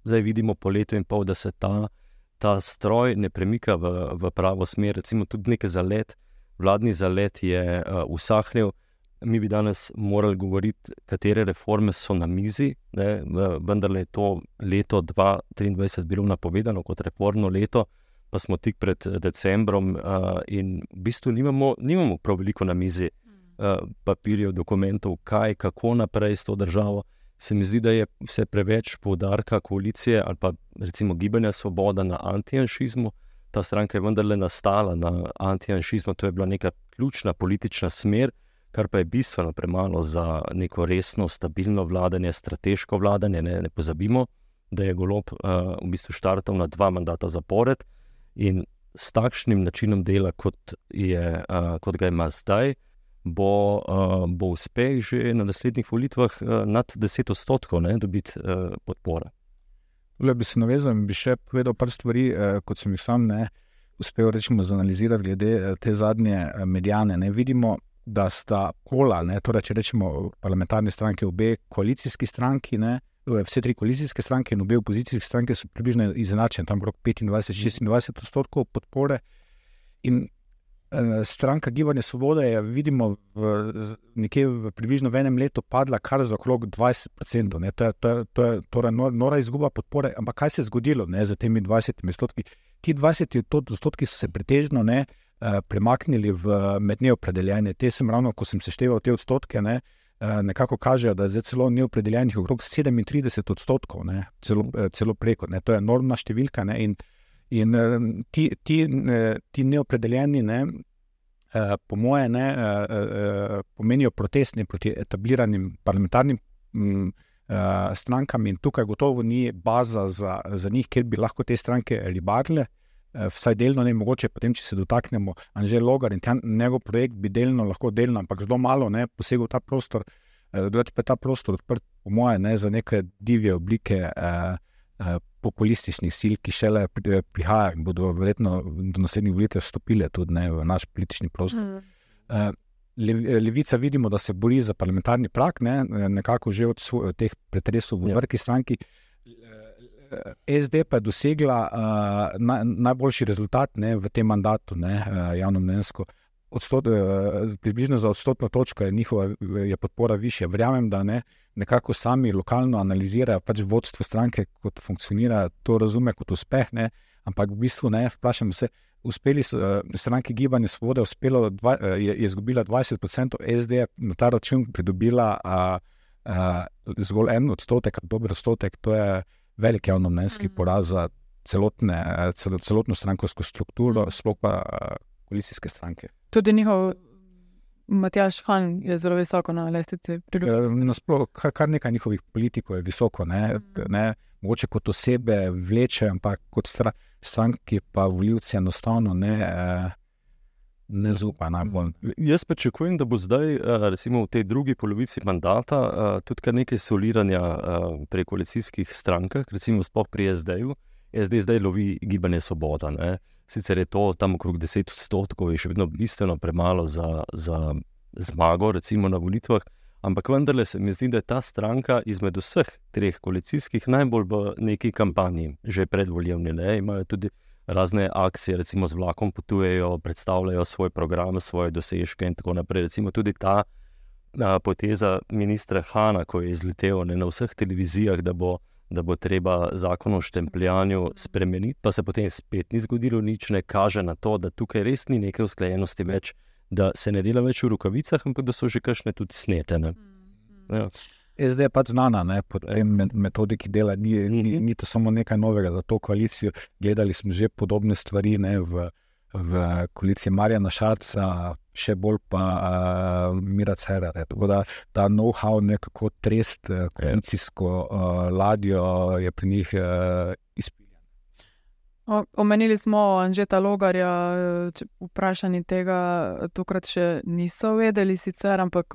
zdaj 0.04 0.22
vidimo 0.22 0.56
po 0.56 0.70
letu 0.70 0.96
in 0.96 1.04
pol, 1.04 1.24
da 1.24 1.34
se 1.34 1.52
ta, 1.52 1.88
ta 2.38 2.60
stroj 2.60 3.16
ne 3.16 3.30
premika 3.30 3.76
v, 3.76 3.94
v 4.14 4.32
pravo 4.32 4.66
smer. 4.66 4.96
Recimo 4.96 5.26
tudi 5.26 5.56
nekaj 5.56 5.70
zalet, 5.70 6.18
vladni 6.58 6.94
zalet 6.94 7.44
je 7.44 7.64
uh, 7.80 8.04
usahnil 8.08 8.74
mi 9.22 9.40
bi 9.40 9.48
danes 9.48 9.92
morali 9.96 10.36
govoriti, 10.36 10.92
katere 11.06 11.44
reforme 11.44 11.94
so 11.94 12.14
na 12.14 12.28
mizi, 12.28 12.76
ne, 12.92 13.24
vendar 13.62 13.96
je 13.96 14.06
to 14.06 14.40
leto 14.60 15.02
2023 15.02 16.06
bilo 16.06 16.24
napovedano 16.24 16.84
kot 16.84 17.02
reformno 17.02 17.50
leto, 17.50 17.86
pa 18.30 18.40
smo 18.40 18.58
tik 18.58 18.78
pred 18.80 19.08
decembrom 19.20 19.96
uh, 19.96 20.40
in 20.48 20.82
v 20.92 21.02
bistvu 21.08 21.32
nimamo, 21.32 21.76
nimamo 21.78 22.18
prav 22.18 22.38
veliko 22.38 22.66
na 22.66 22.74
mizi 22.74 23.10
uh, 23.10 23.88
papirjev, 24.04 24.52
dokumentov, 24.52 25.18
kaj, 25.24 25.56
kako 25.56 25.94
naprej 25.96 26.36
s 26.36 26.46
to 26.46 26.56
državo. 26.56 27.04
Se 27.38 27.56
mi 27.56 27.64
zdi, 27.64 27.80
da 27.80 27.92
je 27.92 28.06
vse 28.20 28.46
preveč 28.46 28.96
poudarka 28.96 29.60
koalicije 29.60 30.22
ali 30.26 30.36
pa 30.36 30.54
recimo 30.80 31.14
gibanja 31.14 31.52
Svoboda 31.52 32.04
na 32.04 32.20
antijanšizmu, 32.24 33.12
ta 33.52 33.64
stranka 33.64 33.98
je 33.98 34.02
vendarle 34.02 34.38
nastala 34.38 34.96
na 34.96 35.30
antijanšizmu, 35.40 36.14
to 36.14 36.26
je 36.26 36.32
bila 36.32 36.46
neka 36.46 36.72
ključna 36.90 37.34
politična 37.34 37.90
smer, 37.90 38.32
kar 38.76 38.88
pa 38.92 38.98
je 38.98 39.06
bistveno 39.08 39.54
premalo 39.54 40.02
za 40.04 40.42
neko 40.54 40.86
resno, 40.86 41.28
stabilno 41.28 41.84
vladanje, 41.84 42.34
strateško 42.34 42.98
vladanje. 42.98 43.42
Ne, 43.42 43.62
ne 43.62 43.70
pozabimo, 43.70 44.26
da 44.72 44.84
je 44.84 44.94
golob 44.94 45.32
uh, 45.32 45.40
v 45.80 45.92
bistvu 45.94 46.14
štartal 46.14 46.58
na 46.60 46.68
dva 46.68 46.90
mandata 46.90 47.30
zapored 47.32 47.86
in 48.36 48.66
s 48.96 49.12
takšnim 49.16 49.64
načinom 49.64 50.04
dela, 50.04 50.32
kot, 50.32 50.76
je, 50.90 51.24
uh, 51.50 51.78
kot 51.80 51.98
ga 51.98 52.12
ima 52.12 52.28
zdaj, 52.30 52.76
bo, 53.24 53.80
uh, 53.80 54.28
bo 54.28 54.52
uspeh 54.56 55.00
že 55.04 55.34
na 55.34 55.48
naslednjih 55.48 55.92
volitvah 55.92 56.38
uh, 56.42 56.64
nad 56.68 56.92
10 56.96 57.32
odstotkov, 57.32 57.82
da 57.82 57.96
dobiti 57.98 58.40
uh, 58.40 58.76
podporo. 58.86 59.32
Le 60.20 60.34
bi 60.36 60.44
se 60.44 60.60
navezal 60.60 60.96
in 60.96 61.08
bi 61.08 61.16
še 61.16 61.36
povedal 61.36 61.74
par 61.74 61.92
stvari, 61.92 62.30
uh, 62.32 62.60
kot 62.66 62.80
sem 62.80 62.92
jih 62.92 63.02
sam 63.02 63.28
ne 63.32 63.48
uspel 64.00 64.32
rečemo, 64.32 64.64
zanalizirati, 64.64 65.24
glede 65.24 65.76
te 65.80 65.94
zadnje 65.96 66.66
medijane. 66.66 67.18
Ne 67.18 67.32
vidimo, 67.32 67.78
da 68.06 68.30
sta 68.30 68.70
kola, 68.84 69.24
ne, 69.26 69.40
torej, 69.42 69.66
če 69.70 69.76
rečemo 69.80 70.12
parlamentarne 70.42 70.92
stranke, 70.94 71.26
obe 71.26 71.56
koalicijski 71.70 72.30
stranki. 72.30 72.78
Ne, 72.82 73.00
Vse 73.26 73.62
tri 73.66 73.74
koalicijske 73.74 74.22
stranke 74.22 74.54
in 74.54 74.62
obe 74.62 74.78
opozicijske 74.78 75.26
stranke 75.26 75.56
so 75.58 75.66
približno 75.74 76.12
izenačene, 76.14 76.68
tam 76.70 76.78
okrog 76.78 77.00
25-26 77.02 78.14
odstotkov 78.14 78.68
podpore. 78.70 79.18
In 80.06 80.28
stranka 81.24 81.70
Gibanja 81.70 82.02
Svobode 82.02 82.46
je, 82.46 82.62
vidimo, 82.62 83.16
v, 83.34 83.74
nekje 84.16 84.48
v 84.48 84.72
približno 84.72 85.10
v 85.10 85.24
enem 85.24 85.38
letu 85.38 85.62
padla 85.62 86.00
kar 86.00 86.24
za 86.24 86.36
okrog 86.36 86.68
20 86.70 87.08
odstotkov. 87.22 87.72
To 87.72 87.84
je, 87.86 87.94
to 87.94 88.10
je, 88.10 88.26
to 88.34 88.46
je 88.46 88.62
torej 88.70 88.92
nora 88.94 89.38
izguba 89.38 89.70
podpore. 89.70 90.14
Ampak 90.18 90.36
kaj 90.36 90.50
se 90.50 90.62
je 90.62 90.66
zgodilo 90.66 91.06
ne, 91.06 91.26
z 91.26 91.36
temi 91.36 91.62
20 91.62 92.06
odstotki? 92.08 92.44
Ti 92.82 92.94
20 92.94 93.42
odstotki 93.72 94.06
so 94.06 94.18
se 94.18 94.30
pretežno 94.30 94.84
ne, 94.84 95.06
premaknili 95.40 96.32
v 96.32 96.58
med 96.80 97.02
neopredeljene. 97.04 97.74
Te 97.74 97.92
sem 97.92 98.10
ravno, 98.10 98.32
ko 98.34 98.46
sem 98.46 98.62
sešteval 98.64 99.02
te 99.04 99.14
odstotke. 99.14 99.62
Ne, 99.62 99.80
Nekako 100.20 100.78
kažejo, 100.80 101.14
da 101.14 101.26
je 101.28 101.36
zdaj 101.36 101.44
celo 101.50 101.68
neopredeljenih 101.70 102.38
okrog 102.40 102.62
37 102.64 103.52
odstotkov, 103.52 104.06
ne, 104.08 104.24
celo, 104.42 104.64
celo 104.96 105.14
preko. 105.14 105.50
Ne, 105.52 105.60
to 105.62 105.76
je 105.76 105.82
enormna 105.84 106.16
številka. 106.16 106.64
Ne, 106.64 106.78
in, 106.84 106.96
In 107.50 107.74
uh, 107.74 108.24
ti, 108.32 108.50
ti, 108.64 108.84
uh, 108.84 109.38
ti 109.52 109.64
neopredeljeni, 109.64 110.42
ne, 110.42 110.64
uh, 110.66 111.76
po 111.88 111.96
moje, 111.96 112.30
ne, 112.30 112.46
uh, 112.56 112.96
uh, 112.96 113.60
pomenijo 113.76 114.12
protestni 114.12 114.66
proti 114.66 114.94
etabliranim 114.98 115.76
parlamentarnim 115.84 116.40
uh, 116.40 117.92
strankam, 117.96 118.48
in 118.48 118.58
tukaj 118.58 118.86
gotovo 118.86 119.24
ni 119.24 119.52
baza 119.52 120.08
za, 120.10 120.40
za 120.54 120.70
njih, 120.70 120.90
kjer 120.90 121.06
bi 121.06 121.22
lahko 121.22 121.44
te 121.44 121.58
stranke 121.58 122.02
ribarile. 122.10 122.66
Vsaj 123.16 123.56
delno, 123.56 123.84
ne 123.84 123.94
mogoče, 123.96 124.30
potem, 124.34 124.54
če 124.56 124.64
se 124.64 124.76
dotaknemo 124.76 125.34
Anžela 125.56 125.86
Logar 125.88 126.14
in 126.14 126.22
njegov 126.44 126.82
projekt, 126.84 127.16
bi 127.16 127.30
delno, 127.30 127.64
lahko 127.64 127.92
delno, 127.92 128.20
ampak 128.20 128.44
zelo 128.44 128.58
malo 128.60 128.90
ne, 128.90 129.06
posegel 129.08 129.48
v 129.48 129.54
ta 129.54 129.62
prostor. 129.64 130.04
Drugač 130.56 130.92
pa 130.96 131.04
je 131.04 131.10
ta 131.12 131.16
prostor 131.20 131.58
odprt, 131.60 131.84
po 132.04 132.12
moje, 132.14 132.40
ne, 132.40 132.56
za 132.58 132.70
neke 132.70 133.04
divje 133.20 133.56
oblike 133.56 133.98
eh, 134.08 134.58
eh, 135.00 135.18
populističnih 135.46 136.14
sil, 136.14 136.36
ki 136.42 136.54
šele 136.54 136.86
prihajajo 136.90 137.78
in 137.78 137.84
bodo 137.86 138.12
verjetno 138.18 138.62
do 138.66 139.04
naslednjih 139.04 139.36
volitev 139.36 139.64
stopile 139.64 140.10
tudi 140.10 140.34
ne, 140.34 140.48
v 140.52 140.66
naš 140.66 140.88
politični 140.90 141.30
prostor. 141.30 141.62
Mm. 141.62 142.54
Levica 142.96 143.78
vidimo, 143.78 144.10
da 144.10 144.18
se 144.18 144.34
bori 144.34 144.62
za 144.64 144.74
parlamentarni 144.74 145.30
prak, 145.30 145.60
ne, 145.62 145.84
nekako 146.10 146.52
že 146.52 146.68
od, 146.68 146.80
svoj, 146.80 147.10
od 147.12 147.18
teh 147.20 147.34
pretresov 147.52 148.00
v 148.02 148.14
ja. 148.14 148.16
vrki 148.16 148.40
stranki. 148.40 148.78
SD 150.48 150.84
pa 150.90 150.98
je 150.98 151.02
dosegla 151.02 151.70
uh, 151.72 152.42
na, 152.42 152.62
najboljši 152.64 153.26
rezultat 153.26 153.78
ne, 153.78 153.96
v 153.96 154.10
tem 154.10 154.28
mandatu, 154.28 154.76
ne, 154.76 155.00
uh, 155.00 155.38
javno 155.38 155.60
mnenjsko. 155.60 156.06
Odstot, 156.50 156.88
uh, 156.88 157.54
približno 157.62 157.98
za 157.98 158.10
odstotno 158.10 158.50
točko 158.50 158.84
je 158.84 158.92
njihova 158.92 159.30
je 159.66 159.78
podpora 159.78 160.16
više. 160.16 160.48
Verjamem, 160.48 160.90
da 160.90 161.04
ne, 161.04 161.22
nekako 161.56 161.94
sami 161.94 162.32
lokalno 162.32 162.78
analizirajo, 162.78 163.40
pač 163.40 163.62
vodstvo 163.64 164.04
stranke, 164.04 164.46
kot 164.62 164.80
funkcionira, 164.80 165.50
to 165.64 165.78
razume 165.78 166.14
kot 166.14 166.32
uspeh. 166.32 166.74
Ne? 166.74 166.90
Ampak 167.24 167.50
v 167.52 167.56
bistvu 167.66 167.90
ne, 167.90 168.10
vprašam 168.10 168.52
se. 168.52 168.68
Uspeli 169.06 169.44
so 169.44 169.82
stranki 169.94 170.34
Gibanje 170.34 170.68
Svobode, 170.68 171.02
uspelo, 171.02 171.50
dva, 171.50 171.76
je, 171.82 172.06
je 172.06 172.16
izgubila 172.26 172.64
20%, 172.66 173.38
SD 173.62 173.72
je 173.72 173.88
na 173.98 174.16
ta 174.18 174.30
račun 174.34 174.66
pridobila 174.74 175.28
uh, 175.46 175.78
uh, 176.26 176.66
zgolj 176.98 177.36
en 177.36 177.50
odstotek, 177.54 178.00
dober 178.04 178.32
odstotek, 178.32 178.78
to 178.82 178.96
je 178.96 179.24
velik 179.58 179.88
javnomnenjski 179.88 180.48
mm. 180.48 180.56
poraz 180.56 180.88
za 180.88 181.10
celotne, 181.46 182.04
cel, 182.36 182.60
celotno 182.60 182.96
strankovsko 182.96 183.44
strukturo, 183.44 184.06
mm. 184.06 184.12
sploh 184.12 184.38
pa 184.42 184.62
uh, 184.62 184.96
koalicijske 185.26 185.70
stranke. 185.70 186.08
Tudi 186.30 186.54
njihov 186.54 186.94
Matjaš 187.88 188.44
Han 188.46 188.82
je 188.84 188.98
zelo 188.98 189.16
visoko 189.16 189.54
na 189.54 189.70
lestvici. 189.70 190.12
Ja, 190.34 190.60
nasploh, 190.70 191.28
kar 191.32 191.70
nekaj 191.70 191.92
njihovih 191.92 192.22
politikov 192.22 192.78
je 192.78 192.82
visoko, 192.82 193.26
ne, 193.26 193.56
mm. 193.56 193.84
ne, 193.88 194.14
mogoče 194.42 194.68
kot 194.68 194.90
osebe 194.90 195.50
vleče, 195.50 196.08
ampak 196.10 196.42
kot 196.50 196.68
stranki, 197.22 197.80
pa 197.92 198.06
voljivci 198.06 198.58
enostavno 198.58 199.14
ne, 199.14 199.36
eh, 199.42 199.92
ne 200.88 201.14
zaupajo 201.14 201.50
najbolj. 201.50 201.92
Mm. 202.02 202.12
Jaz 202.18 202.46
pričakujem, 202.46 202.98
da 202.98 203.06
bo 203.06 203.18
zdaj, 203.18 203.56
eh, 203.56 203.60
recimo 203.90 204.24
v 204.24 204.28
tej 204.28 204.44
drugi 204.44 204.76
polovici 204.76 205.22
mandata, 205.24 205.80
eh, 205.86 206.22
tudi 206.22 206.42
kar 206.42 206.54
nekaj 206.54 206.78
soliranja 206.78 207.42
pri 208.10 208.26
koalicijskih 208.26 208.94
strankah, 208.94 209.46
recimo 209.52 209.84
spoh 209.84 210.08
pri 210.08 210.36
SD-ju. 210.36 210.76
SD 211.14 211.42
zdaj 211.42 211.60
lovi 211.60 212.00
gibanje 212.02 212.42
Svoboda. 212.42 212.92
Ne. 212.92 213.18
Sicer 213.48 213.78
je 213.78 213.86
to 213.86 214.14
tam 214.18 214.36
okrog 214.36 214.58
10 214.58 214.92
odstotkov, 214.92 215.52
je 215.52 215.58
še 215.58 215.70
vedno 215.70 215.86
bistveno 215.86 216.38
premalo 216.38 216.86
za, 216.86 217.24
za 217.34 217.76
zmago, 218.18 218.72
recimo 218.72 219.10
na 219.10 219.18
volitvah, 219.18 219.62
ampak 220.02 220.30
vendarle 220.30 220.66
se 220.66 220.80
mi 220.80 220.92
zdi, 220.92 221.08
da 221.08 221.18
je 221.18 221.22
ta 221.30 221.42
stranka 221.42 222.02
izmed 222.06 222.38
vseh 222.38 222.68
treh 222.92 223.20
koalicijskih 223.22 223.88
najbolj 223.88 224.26
v 224.30 224.54
neki 224.58 224.92
kampanji, 224.92 225.56
že 225.64 225.86
predvoljevni. 225.86 226.54
Ne? 226.54 226.78
Imajo 226.78 227.04
tudi 227.04 227.30
razne 227.68 228.10
akcije, 228.14 228.58
recimo 228.58 228.88
z 228.88 228.94
vlakom 228.94 229.32
potujejo, 229.32 229.98
predstavljajo 229.98 230.66
svoj 230.66 230.90
program, 230.90 231.40
svoje 231.40 231.72
dosežke 231.72 232.26
in 232.26 232.36
tako 232.36 232.54
naprej. 232.54 232.82
Recimo 232.82 233.12
tudi 233.12 233.34
ta 233.34 233.64
a, 234.40 234.60
poteza 234.60 235.20
ministra 235.30 235.82
Hanna, 235.82 236.26
ko 236.26 236.42
je 236.42 236.50
izletel 236.50 237.06
ne, 237.06 237.16
na 237.16 237.26
vseh 237.26 237.56
televizijah, 237.56 238.22
da 238.22 238.34
bo 238.34 238.58
da 238.90 239.02
bo 239.02 239.16
treba 239.16 239.70
zakon 239.74 240.14
o 240.14 240.22
štempljanju 240.22 241.12
spremeniti, 241.16 241.80
pa 241.82 241.92
se 241.92 242.04
potem 242.04 242.30
spet 242.30 242.74
ni 242.74 242.80
zgodilo 242.80 243.22
nič, 243.22 243.50
ne 243.50 243.62
kaže 243.62 244.04
na 244.04 244.16
to, 244.16 244.38
da 244.38 244.50
tukaj 244.50 244.84
res 244.84 245.08
ni 245.10 245.20
neke 245.20 245.44
usklajenosti 245.44 246.04
več, 246.04 246.34
da 246.70 246.92
se 246.96 247.12
ne 247.12 247.24
dela 247.26 247.42
več 247.42 247.64
v 247.64 247.74
rokavicah, 247.74 248.22
ampak 248.26 248.46
da 248.46 248.54
so 248.54 248.70
že 248.70 248.82
kakšne 248.82 249.14
tudi 249.14 249.34
snetene. 249.34 249.96
Ja. 250.70 250.90
SD 251.38 251.68
je 251.68 251.70
pač 251.70 251.92
znana 251.92 252.24
ne, 252.24 252.42
po 252.48 252.60
tem 252.64 252.96
metodiki 253.14 253.70
dela, 253.70 253.96
ni, 253.96 254.16
ni, 254.30 254.56
mhm. 254.56 254.66
ni 254.66 254.76
to 254.76 254.86
samo 254.86 255.12
nekaj 255.12 255.38
novega 255.38 255.72
za 255.72 255.82
to 255.82 256.00
koalicijo. 256.00 256.52
Gledali 256.80 257.14
smo 257.14 257.34
že 257.34 257.50
podobne 257.50 257.96
stvari 257.96 258.38
ne, 258.38 258.60
v, 258.60 258.90
v 259.34 259.66
koaliciji 259.94 260.34
Marjana 260.34 260.72
Šarca, 260.72 261.56
še 261.76 261.96
bolj 262.00 262.22
pa 262.32 262.44
uh, 262.56 263.42
Mira 263.42 263.76
Cerere. 263.76 264.24
Tako 264.30 264.48
da 264.48 264.64
ta 264.96 265.10
know-how, 265.12 265.60
nekako 265.60 266.10
trest, 266.24 266.72
uh, 266.72 266.88
koalicijsko 266.96 267.72
uh, 267.84 268.32
ladjo 268.32 269.20
je 269.20 269.32
pri 269.32 269.50
njih 269.50 269.76
uh. 269.76 270.34
Omenili 272.38 272.78
smo 272.78 273.18
Anžeta 273.18 273.60
Logarja, 273.60 274.10
vprašanje 275.00 275.64
tega, 275.64 276.00
tokrat 276.54 276.86
še 276.86 277.06
niso 277.26 277.74
vedeli, 277.80 278.18
sicer, 278.18 278.62
ampak 278.62 278.94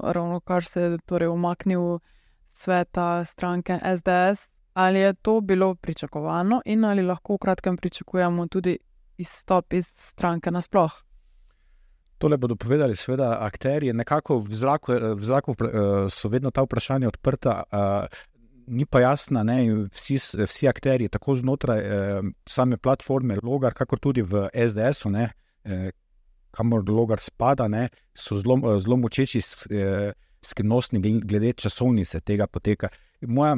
ravno 0.00 0.38
kar 0.40 0.64
se 0.64 0.80
je 0.80 0.98
torej 1.06 1.32
umaknil 1.34 1.98
sveta 2.48 3.24
stranke 3.24 3.80
SDS. 3.82 4.50
Ali 4.74 4.98
je 4.98 5.14
to 5.14 5.40
bilo 5.40 5.74
pričakovano, 5.74 6.60
in 6.64 6.84
ali 6.84 7.02
lahko 7.02 7.34
v 7.34 7.38
kratkem 7.38 7.76
pričakujemo 7.76 8.46
tudi 8.46 8.78
izstop 9.18 9.72
iz 9.72 9.86
stranke 9.86 10.50
nasplošno? 10.50 11.04
Tole 12.18 12.36
bodo 12.36 12.56
povedali, 12.56 12.96
seveda, 12.96 13.38
akteri. 13.40 13.92
Nekako 13.92 14.38
v 14.38 14.54
zraku, 14.54 14.92
v 15.14 15.24
zraku 15.24 15.52
eh, 15.52 15.78
so 16.10 16.28
vedno 16.28 16.50
ta 16.50 16.62
vprašanja 16.62 17.08
odprta, 17.08 17.62
ni 18.66 18.86
pa 18.86 19.00
jasna, 19.00 19.42
ne, 19.44 19.58
vsi, 19.92 20.18
vsi 20.46 20.68
akteri, 20.68 21.08
tako 21.08 21.36
znotraj 21.36 21.80
eh, 21.80 22.22
same 22.46 22.76
platforme, 22.76 23.38
logar, 23.42 23.74
kakor 23.74 24.00
tudi 24.00 24.22
v 24.22 24.48
SDS-u, 24.54 25.12
eh, 25.16 25.90
kamor 26.54 26.84
logar 26.88 27.20
spada, 27.20 27.68
ne, 27.68 27.88
so 28.14 28.38
zelo, 28.38 28.78
zelo 28.80 28.96
močeči 28.96 29.40
skrivnostni 30.44 31.00
glede 31.24 31.52
časovnice 31.58 32.20
tega 32.20 32.46
poteka. 32.46 32.88
Moja, 33.26 33.56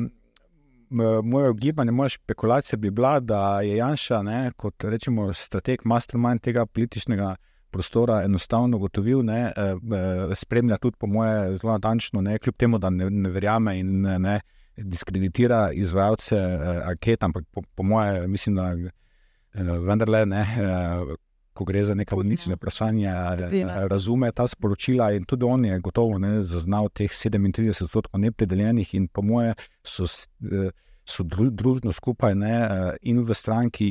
moje 1.22 1.52
gibanje, 1.58 1.92
moja 1.92 2.08
špekulacija 2.08 2.78
bi 2.78 2.90
bila, 2.90 3.20
da 3.20 3.60
je 3.60 3.76
Janša, 3.76 4.22
ne, 4.22 4.38
kot 4.56 4.84
rečemo, 4.84 5.32
strateg, 5.34 5.84
mastermind 5.84 6.40
tega 6.40 6.66
političnega 6.66 7.34
prostora 7.70 8.22
enostavno 8.24 8.78
gotovil, 8.78 9.22
ne, 9.24 9.52
eh, 9.56 9.72
eh, 9.72 10.34
spremlja 10.34 10.78
tudi, 10.78 10.96
po 10.98 11.06
moje, 11.06 11.56
zelo 11.56 11.72
natančno, 11.72 12.20
ne, 12.20 12.38
kljub 12.38 12.56
temu, 12.56 12.78
da 12.78 12.90
ne, 12.90 13.10
ne 13.10 13.30
verjame 13.30 13.78
in 13.78 14.00
ne, 14.00 14.18
ne 14.18 14.40
diskreditira 14.76 15.70
izvajalce 15.72 16.36
eh, 16.36 16.82
anket, 16.84 17.22
ampak 17.22 17.44
po, 17.50 17.62
po 17.74 17.82
moje, 17.82 18.28
mislim, 18.28 18.56
da 18.56 18.74
vendarle 19.78 20.26
ne. 20.26 20.46
Ko 21.56 21.64
gre 21.64 21.84
za 21.84 21.94
neka 21.94 22.16
uničena 22.16 22.58
vprašanja, 22.58 23.12
razume 23.88 24.28
ta 24.32 24.44
sporočila, 24.48 25.12
in 25.16 25.24
tudi 25.24 25.44
on 25.44 25.64
je 25.64 25.78
gotovo 25.80 26.18
ne, 26.18 26.42
zaznal 26.42 26.90
teh 26.92 27.08
37 27.08 27.82
odstotkov 27.82 28.20
nepredeljenih, 28.20 28.94
in 28.94 29.06
po 29.08 29.22
moje 29.22 29.54
so, 29.80 30.04
so 31.08 31.24
družno 31.24 31.94
skupaj 31.96 32.36
ne, 32.36 32.58
in 33.08 33.22
v 33.24 33.34
stranki, 33.34 33.88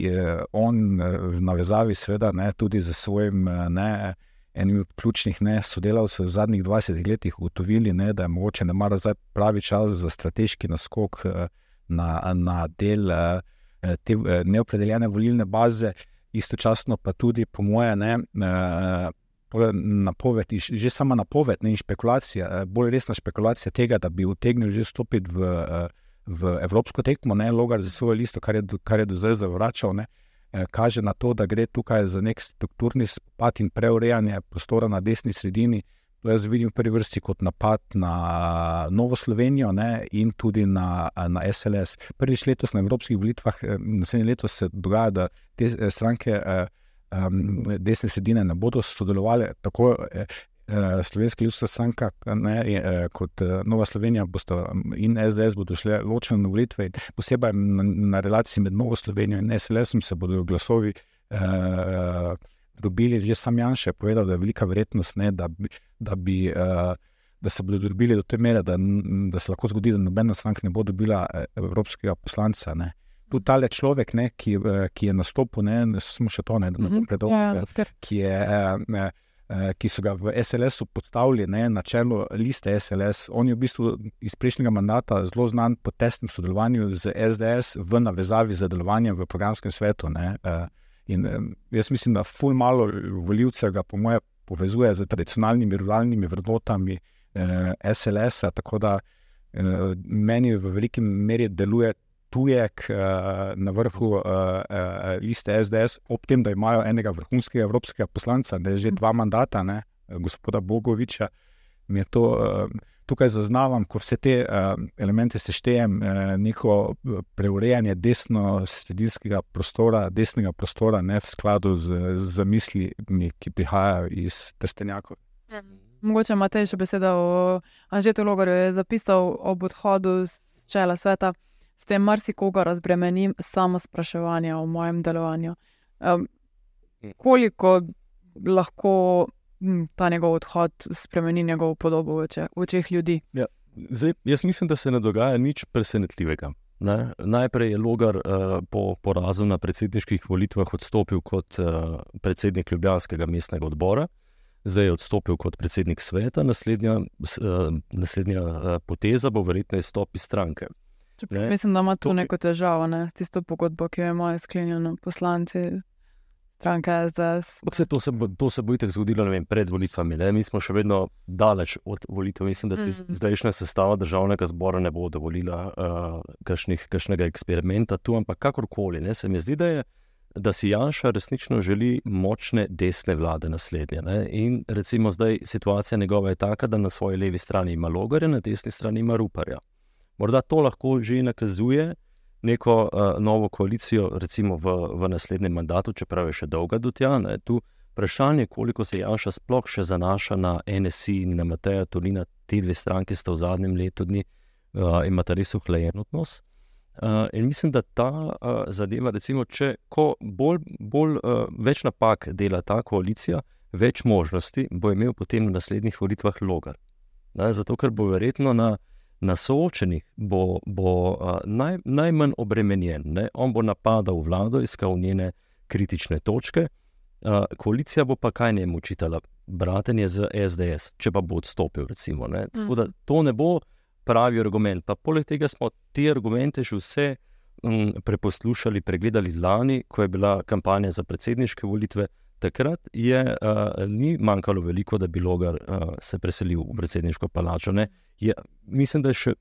on 0.53 1.01
v 1.01 1.41
navezavi, 1.41 1.97
seveda, 1.97 2.29
ne, 2.37 2.51
tudi 2.53 2.83
z 2.85 2.93
svojim 2.93 3.49
ne, 3.73 4.13
enim 4.55 4.79
od 4.79 4.93
ključnih 4.95 5.41
ne, 5.41 5.63
sodelavcev 5.63 6.25
v 6.25 6.29
zadnjih 6.29 6.63
20 6.63 7.07
letih 7.07 7.39
ugotovili, 7.39 7.93
ne, 7.93 8.13
da 8.13 8.23
je 8.23 8.27
mogoče 8.27 8.65
ne 8.65 8.73
mara 8.73 8.97
zdaj 8.97 9.13
pravi 9.33 9.61
čas 9.61 9.91
za 9.91 10.09
strateški 10.09 10.67
naskok 10.67 11.25
eh, 11.25 11.47
na, 11.87 12.33
na 12.33 12.67
del 12.67 13.11
eh, 13.11 13.41
te 14.03 14.13
eh, 14.13 14.43
neopredeljene 14.45 15.07
volilne 15.07 15.45
baze, 15.45 15.93
istočasno 16.33 16.97
pa 16.97 17.13
tudi, 17.13 17.45
po 17.45 17.63
moje, 17.63 17.95
ne. 17.95 18.17
Napoved, 19.73 20.51
že 20.51 20.89
sama 20.89 21.15
napoved 21.15 21.63
ne, 21.63 21.69
in 21.69 21.77
špekulacija, 21.77 22.65
bolj 22.65 22.89
resna 22.91 23.15
špekulacija 23.15 23.71
tega, 23.71 23.97
da 23.97 24.09
bi 24.09 24.25
utegnil 24.25 24.71
že 24.71 24.83
stopiti 24.83 25.31
v, 25.31 25.45
v 26.25 26.57
evropsko 26.61 27.03
tekmo, 27.03 27.35
ne 27.35 27.51
logar 27.51 27.81
za 27.81 27.89
svojo 27.89 28.17
listo, 28.19 28.39
kar 28.39 28.55
je, 28.55 28.63
kar 28.83 28.99
je 28.99 29.05
do 29.05 29.15
zdaj 29.15 29.35
zavračal. 29.45 29.93
Ne, 29.95 30.07
Eh, 30.07 30.24
kaže 30.71 31.01
na 31.01 31.13
to, 31.13 31.33
da 31.33 31.45
gre 31.45 31.65
tukaj 31.65 32.07
za 32.07 32.21
nek 32.21 32.41
strukturni 32.41 33.07
spopad 33.07 33.59
in 33.59 33.69
preurejanje 33.69 34.41
prostora 34.49 34.87
na 34.87 34.99
desni 34.99 35.33
sredini. 35.33 35.81
To 36.21 36.31
jaz 36.31 36.45
vidim 36.49 36.69
v 36.69 36.73
prvi 36.73 36.89
vrsti 36.89 37.21
kot 37.21 37.41
napad 37.45 37.81
na 37.93 38.87
Novo 38.89 39.15
Slovenijo 39.15 39.71
ne, 39.71 40.07
in 40.11 40.31
tudi 40.31 40.65
na, 40.65 41.09
na 41.27 41.43
SLS. 41.53 41.97
Prvič 42.17 42.47
letos 42.47 42.73
na 42.73 42.79
evropskih 42.81 43.17
volitvah, 43.17 43.61
eh, 43.61 43.77
naslednje 43.77 44.25
leto 44.25 44.47
se 44.47 44.69
dogaja, 44.73 45.09
da 45.09 45.27
te 45.55 45.65
eh, 45.65 45.91
stranke 45.91 46.41
um, 47.11 47.63
desne 47.77 48.09
sredine 48.09 48.43
ne 48.43 48.55
bodo 48.55 48.81
sodelovali 48.81 49.51
tako. 49.61 49.95
Uh, 50.67 51.05
Slovenska 51.05 51.43
ljudska 51.43 51.67
stranka, 51.67 52.09
ne, 52.25 52.81
uh, 52.81 53.07
kot 53.13 53.41
uh, 53.41 53.61
Nova 53.65 53.85
Slovenija, 53.85 54.25
bosta, 54.25 54.71
in 54.97 55.17
SDS 55.31 55.53
bodo 55.55 55.75
šle 55.77 55.99
ločene 56.01 56.41
na 56.41 56.49
volitve, 56.49 56.89
posebej 57.15 57.53
na, 57.53 57.83
na 57.85 58.19
relaciji 58.19 58.63
med 58.63 58.73
Novo 58.73 58.95
Slovenijo 58.95 59.39
in 59.39 59.53
SLS-om 59.59 60.01
se 60.01 60.15
bodo 60.15 60.43
glasovi 60.43 60.93
uh, 61.29 62.33
dobili. 62.79 63.21
Že 63.21 63.35
sam 63.35 63.59
Janš 63.59 63.87
je 63.87 63.93
povedal, 63.93 64.25
da 64.25 64.33
je 64.33 64.37
velika 64.37 64.65
verjetnost, 64.65 65.15
ne, 65.15 65.31
da, 65.31 65.49
da, 65.99 66.15
bi, 66.15 66.49
uh, 66.49 66.95
da 67.41 67.49
se 67.49 67.63
bodo 67.63 67.79
dobili 67.79 68.15
do 68.15 68.23
te 68.23 68.37
mere, 68.37 68.63
da, 68.63 68.77
da 69.31 69.39
se 69.39 69.51
lahko 69.51 69.67
zgodi, 69.67 69.91
da 69.91 69.97
nobena 69.97 70.33
stranka 70.33 70.59
ne 70.63 70.69
bo 70.69 70.83
dobila 70.83 71.27
evropskega 71.55 72.15
poslanca. 72.15 72.73
Ne. 72.73 72.91
Tu 73.29 73.39
ta 73.39 73.59
človek, 73.67 74.13
ne, 74.13 74.29
ki, 74.37 74.57
ki 74.93 75.05
je 75.05 75.13
nastopil, 75.13 75.63
ne, 75.65 75.99
samo 75.99 76.29
še 76.29 76.41
to, 76.41 76.59
ne, 76.59 76.71
da 76.71 76.83
ne 76.83 76.89
bo 76.89 77.05
predolgo, 77.05 77.35
ja, 77.35 77.85
ki 77.99 78.17
je. 78.17 78.33
Eh, 78.33 79.11
ki 79.77 79.89
so 79.89 80.01
ga 80.01 80.15
v 80.17 80.33
SLS-u 80.41 80.87
postavili 80.89 81.45
ne, 81.47 81.67
na 81.69 81.81
čelo 81.85 82.25
liste 82.33 82.79
SLS. 82.79 83.29
On 83.29 83.47
je 83.47 83.53
v 83.53 83.61
bistvu 83.61 83.91
iz 84.21 84.35
prejšnjega 84.35 84.71
mandata 84.73 85.19
zelo 85.25 85.45
znan 85.47 85.75
po 85.75 85.91
tesnem 85.91 86.29
sodelovanju 86.29 86.89
z 86.97 87.13
SDS 87.13 87.77
v 87.77 88.01
navezavi 88.01 88.57
z 88.57 88.69
delovanjem 88.73 89.15
v 89.15 89.27
programskem 89.29 89.71
svetu. 89.71 90.09
Ne. 90.09 90.35
Eh, 90.43 90.65
in 91.13 91.25
eh, 91.25 91.37
jaz 91.77 91.91
mislim, 91.91 92.17
da 92.17 92.23
ful 92.23 92.57
malo 92.57 92.89
voljivcev 93.27 93.71
ga, 93.71 93.83
po 93.83 93.97
moje, 93.97 94.19
povezuje 94.45 94.95
z 94.95 95.05
tradicionalnimi 95.05 95.77
ruralnimi 95.77 96.27
vrednotami 96.27 96.97
SLS-a, 97.93 98.51
tako 98.51 98.77
da 98.79 98.99
meni 100.05 100.53
v 100.55 100.69
veliki 100.71 101.01
meri 101.01 101.49
deluje 101.49 101.93
tujek 102.35 102.89
uh, 102.89 102.97
na 103.55 103.71
vrhu 103.71 104.09
uh, 104.17 104.23
liste 105.23 105.55
SDS, 105.63 106.01
ob 106.11 106.27
tem, 106.27 106.43
da 106.43 106.51
imajo 106.51 106.83
enega 106.83 107.13
vrhunskega 107.15 107.63
evropskega 107.63 108.07
poslanca, 108.11 108.59
da 108.59 108.75
je 108.75 108.87
že 108.87 108.91
dva 108.91 109.13
mandata, 109.15 109.63
ne, 109.63 109.81
gospoda 110.19 110.59
Bogoviča. 110.59 111.29
To, 112.11 112.23
uh, 112.33 112.91
tukaj 113.05 113.29
zaznavam, 113.29 113.85
ko 113.85 114.01
vse 114.01 114.17
te 114.17 114.33
uh, 114.41 114.73
elemente 114.97 115.39
seštejem, 115.39 115.99
uh, 116.01 116.33
neko 116.41 116.95
preurejanje 117.37 117.95
desno-sredinskega 117.95 119.41
prostora, 119.55 120.09
desnega 120.09 120.51
prostora, 120.51 121.01
ne 121.01 121.21
v 121.21 121.29
skladu 121.29 121.75
z, 121.77 122.01
z 122.17 122.31
zamislimi, 122.41 123.31
ki 123.39 123.53
prihajajo 123.55 124.11
iz 124.11 124.49
Trstenjakov. 124.57 125.21
Mogoče 126.05 126.35
imate 126.35 126.65
še 126.67 126.77
besedo 126.77 127.15
o 127.15 127.31
Anžetu 127.95 128.25
Logarju, 128.27 128.53
ki 128.53 128.67
je 128.67 128.77
zapisal 128.81 129.31
ob 129.39 129.63
odhodu 129.69 130.25
z 130.27 130.37
čela 130.67 130.97
sveta 130.99 131.31
s 131.77 131.85
tem 131.85 132.01
marsikoga 132.01 132.63
razbremenim 132.63 133.33
samo 133.39 133.79
spraševanje 133.79 134.55
o 134.55 134.65
mojem 134.65 135.01
delovanju. 135.01 135.55
Um, 135.99 136.27
koliko 137.17 137.81
lahko 138.45 139.27
hm, 139.59 139.83
ta 139.95 140.09
njegov 140.09 140.33
odhod 140.33 140.71
spremeni 140.91 141.43
njegovo 141.43 141.75
podobo 141.75 142.15
v 142.15 142.27
očeh 142.55 142.91
ljudi? 142.91 143.21
Ja, 143.33 143.45
zdaj, 143.89 144.13
jaz 144.23 144.43
mislim, 144.43 144.67
da 144.67 144.75
se 144.75 144.91
ne 144.91 144.99
dogaja 144.99 145.37
nič 145.37 145.65
presenetljivega. 145.65 146.51
Ne? 146.79 147.13
Najprej 147.19 147.71
je 147.71 147.77
Logar 147.77 148.15
uh, 148.15 148.23
po 148.69 148.95
porazu 148.95 149.45
na 149.45 149.57
predsedniških 149.57 150.29
volitvah 150.29 150.73
odstopil 150.73 151.21
kot 151.21 151.59
uh, 151.59 152.01
predsednik 152.21 152.71
Ljubljanskega 152.71 153.25
mestnega 153.25 153.65
odbora, 153.65 154.07
zdaj 154.63 154.85
je 154.85 154.91
odstopil 154.91 155.37
kot 155.37 155.57
predsednik 155.57 156.01
sveta, 156.01 156.43
naslednja, 156.43 156.97
uh, 156.99 157.77
naslednja 157.91 158.41
uh, 158.43 158.77
poteza 158.85 159.29
bo 159.29 159.43
verjetno 159.43 159.77
izstop 159.77 160.15
iz 160.15 160.21
stranke. 160.21 160.67
Ne? 161.29 161.49
Mislim, 161.49 161.73
da 161.73 161.79
ima 161.79 161.95
tu 161.95 162.09
to, 162.09 162.13
neko 162.13 162.37
težavo 162.37 162.87
ne? 162.87 163.09
s 163.09 163.13
tisto 163.13 163.41
pogodbo, 163.41 163.87
ki 163.87 164.01
jo 164.01 164.07
imajo 164.07 164.39
sklenjeno 164.39 164.95
poslanci 165.01 165.69
stranke 166.59 166.91
SDS. 167.09 167.61
Se, 167.73 167.85
to, 167.85 167.99
se 167.99 168.11
bo, 168.11 168.27
to 168.27 168.49
se 168.49 168.61
bo 168.61 168.73
itek 168.73 168.89
zgodilo 168.89 169.25
vem, 169.29 169.45
pred 169.45 169.69
volitvami. 169.69 170.17
Ne? 170.17 170.31
Mi 170.31 170.43
smo 170.43 170.59
še 170.59 170.73
vedno 170.73 171.07
daleč 171.27 171.77
od 171.85 172.07
volitev. 172.09 172.47
Mislim, 172.47 172.71
da 172.71 172.79
mm. 172.79 173.15
zdajšnja 173.19 173.51
sestava 173.51 173.97
državnega 173.99 174.47
zbora 174.49 174.79
ne 174.79 174.91
bo 174.91 175.09
dovolila 175.09 175.59
uh, 175.69 176.21
kakšnega 176.89 177.27
eksperimenta 177.27 177.97
tu, 177.97 178.15
ampak 178.17 178.39
kakorkoli. 178.47 179.03
Ne? 179.03 179.13
Se 179.13 179.29
mi 179.29 179.39
zdi, 179.39 179.59
da, 179.59 179.67
je, 179.67 179.83
da 180.35 180.53
si 180.53 180.71
Janša 180.71 181.11
resnično 181.15 181.61
želi 181.61 181.99
močne 182.05 182.67
desne 182.69 183.15
vlade 183.19 183.51
naslednje. 183.51 184.01
Ne? 184.01 184.17
In 184.31 184.63
recimo 184.67 185.11
zdaj 185.11 185.39
situacija 185.43 185.99
njegova 185.99 186.33
je 186.33 186.41
taka, 186.47 186.67
da 186.67 186.81
na 186.81 186.89
svoji 186.89 187.17
levi 187.17 187.37
strani 187.37 187.73
ima 187.73 187.87
Logarja, 187.87 188.31
na 188.31 188.39
desni 188.39 188.71
strani 188.71 188.99
ima 189.05 189.15
Ruparja. 189.15 189.59
Morda 190.17 190.41
to 190.41 190.61
lahko 190.63 190.99
že 191.01 191.23
nakazuje 191.23 191.93
neko 192.41 192.89
uh, 192.93 193.19
novo 193.19 193.49
koalicijo, 193.49 194.09
recimo 194.21 194.55
v, 194.55 194.75
v 194.93 195.09
naslednjem 195.09 195.53
mandatu, 195.53 195.93
čeprav 195.93 196.29
je 196.29 196.41
še 196.41 196.47
dolga 196.47 196.77
do 196.77 196.91
tja. 196.91 197.17
Ne, 197.19 197.39
tu 197.41 197.61
vprašanje, 197.95 198.45
koliko 198.45 198.85
se 198.85 198.99
Janša 198.99 199.31
sploh 199.31 199.67
še 199.67 199.83
zanaša 199.83 200.35
na 200.35 200.59
NSI 200.67 201.21
in 201.23 201.35
na 201.39 201.43
Mateja 201.43 201.85
Tolina, 201.85 202.25
ti 202.45 202.61
dve 202.61 202.73
stranki 202.73 203.15
sta 203.15 203.31
v 203.31 203.41
zadnjem 203.41 203.75
letu 203.75 204.05
dni 204.05 204.21
uh, 204.21 205.01
imata 205.07 205.33
res 205.33 205.55
uhlajen 205.55 206.05
odnos. 206.05 206.41
Uh, 207.01 207.25
in 207.33 207.47
mislim, 207.47 207.71
da 207.71 207.81
ta 207.81 208.11
uh, 208.11 208.63
zadeva, 208.71 209.11
recimo, 209.11 209.43
če 209.45 209.75
bolj, 210.21 210.61
bolj 210.79 211.17
uh, 211.17 211.47
več 211.59 211.83
napak 211.83 212.29
dela 212.31 212.61
ta 212.61 212.81
koalicija, 212.83 213.41
več 213.73 214.05
možnosti 214.05 214.67
bo 214.71 214.93
imel 214.93 215.13
potem 215.13 215.49
na 215.49 215.57
naslednjih 215.57 215.97
volitvah 215.99 216.39
logar. 216.41 216.77
Ne, 217.35 217.51
zato, 217.53 217.75
ker 217.75 217.91
bo 217.91 218.07
verjetno 218.13 218.53
na 218.53 218.75
na 219.21 219.35
soočenih 219.35 220.03
bo, 220.15 220.59
bo 220.65 221.11
uh, 221.13 221.37
naj, 221.45 221.77
najmanj 221.85 222.33
obremenjen. 222.37 223.03
Ne? 223.05 223.27
On 223.33 223.53
bo 223.53 223.61
napadal 223.61 224.19
vlado, 224.21 224.61
iskal 224.61 224.97
njene 224.99 225.31
kritične 225.67 226.19
točke, 226.19 226.67
uh, 227.21 227.45
koalicija 227.57 228.05
bo 228.05 228.15
pa 228.15 228.31
kaj 228.31 228.53
njemu 228.53 228.77
učitala, 228.77 229.19
bratenje 229.47 230.07
z 230.07 230.27
SDS, 230.49 230.93
če 230.97 231.11
pa 231.11 231.21
bo 231.21 231.39
odstopil. 231.41 231.87
Recimo, 231.87 232.27
mm. 232.27 232.49
Tako 232.53 232.75
da 232.75 232.87
to 233.05 233.21
ne 233.23 233.33
bo 233.33 233.59
pravi 234.03 234.39
argument. 234.39 234.85
Pa 234.85 234.95
poleg 234.95 235.25
tega 235.25 235.47
smo 235.47 235.69
te 235.91 236.09
argumente 236.11 236.63
že 236.63 236.75
vse 236.75 237.07
um, 237.63 237.93
preposlušali, 238.03 238.81
pregledali 238.81 239.33
lani, 239.33 239.83
ko 239.87 240.01
je 240.01 240.07
bila 240.07 240.43
kampanja 240.43 240.91
za 240.91 241.03
predsedniške 241.03 241.67
volitve. 241.67 242.07
Takrat 242.39 242.87
je 242.93 243.21
uh, 243.23 243.87
ni 243.87 244.17
manjkalo 244.17 244.61
veliko, 244.61 244.97
da 244.97 245.07
bi 245.07 245.19
Logar 245.19 245.55
uh, 245.55 245.93
se 246.01 246.19
preselil 246.19 246.61
v 246.61 246.75
predsedniško 246.77 247.27
palačo. 247.27 247.71
Je, 248.19 248.33
mislim, 248.67 249.03
da 249.03 249.13
še, 249.13 249.33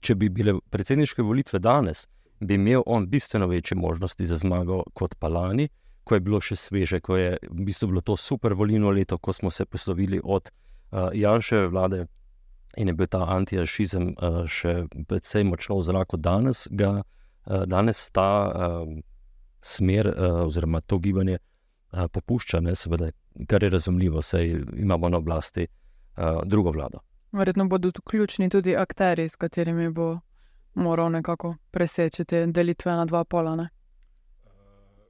če 0.00 0.14
bi 0.14 0.28
bile 0.30 0.54
predsedniške 0.70 1.22
volitve 1.22 1.58
danes, 1.58 2.06
bi 2.40 2.54
imel 2.54 2.82
on 2.86 3.08
bistveno 3.10 3.46
večje 3.46 3.76
možnosti 3.76 4.26
za 4.26 4.36
zmago 4.36 4.82
kot 4.94 5.16
Palani, 5.18 5.68
ko 6.04 6.14
je 6.14 6.22
bilo 6.22 6.40
še 6.40 6.56
sveže, 6.56 7.00
ko 7.00 7.16
je 7.18 7.34
v 7.50 7.64
bistvu 7.66 7.90
bilo 7.90 8.00
to 8.00 8.16
super 8.16 8.54
volilno 8.54 8.92
leto, 8.94 9.18
ko 9.18 9.32
smo 9.32 9.50
se 9.50 9.66
poslovili 9.66 10.20
od 10.22 10.50
uh, 10.92 11.10
Janševe 11.14 11.68
vlade 11.68 12.06
in 12.76 12.88
je 12.88 12.94
bil 12.94 13.08
ta 13.10 13.24
antijašizem 13.34 14.12
uh, 14.14 14.44
še 14.46 14.84
precej 15.08 15.44
močno 15.48 15.80
v 15.80 15.86
zraku. 15.88 16.20
Danes, 16.20 16.68
ga, 16.70 17.00
uh, 17.02 17.64
danes 17.66 18.04
ta 18.14 18.30
uh, 18.46 18.96
smer 19.64 20.12
uh, 20.12 20.46
oziroma 20.46 20.80
to 20.80 21.00
gibanje 21.02 21.40
popušča, 21.90 22.60
ne, 22.60 22.74
seveda, 22.74 23.10
kar 23.48 23.62
je 23.62 23.70
razumljivo, 23.70 24.22
saj 24.22 24.54
imamo 24.76 25.08
na 25.08 25.18
oblasti 25.18 25.66
drugo 26.44 26.70
vlado. 26.70 26.98
Verjetno 27.32 27.66
bodo 27.68 27.90
tu 27.90 28.02
ključni 28.02 28.48
tudi 28.50 28.76
akteri, 28.76 29.28
s 29.28 29.36
katerimi 29.36 29.90
bo 29.90 30.18
moral 30.74 31.10
nekako 31.12 31.54
preseči 31.70 32.24
te 32.24 32.46
delitve 32.46 32.92
na 32.92 33.04
dva 33.04 33.24
pola. 33.24 33.56
Ne? 33.56 33.68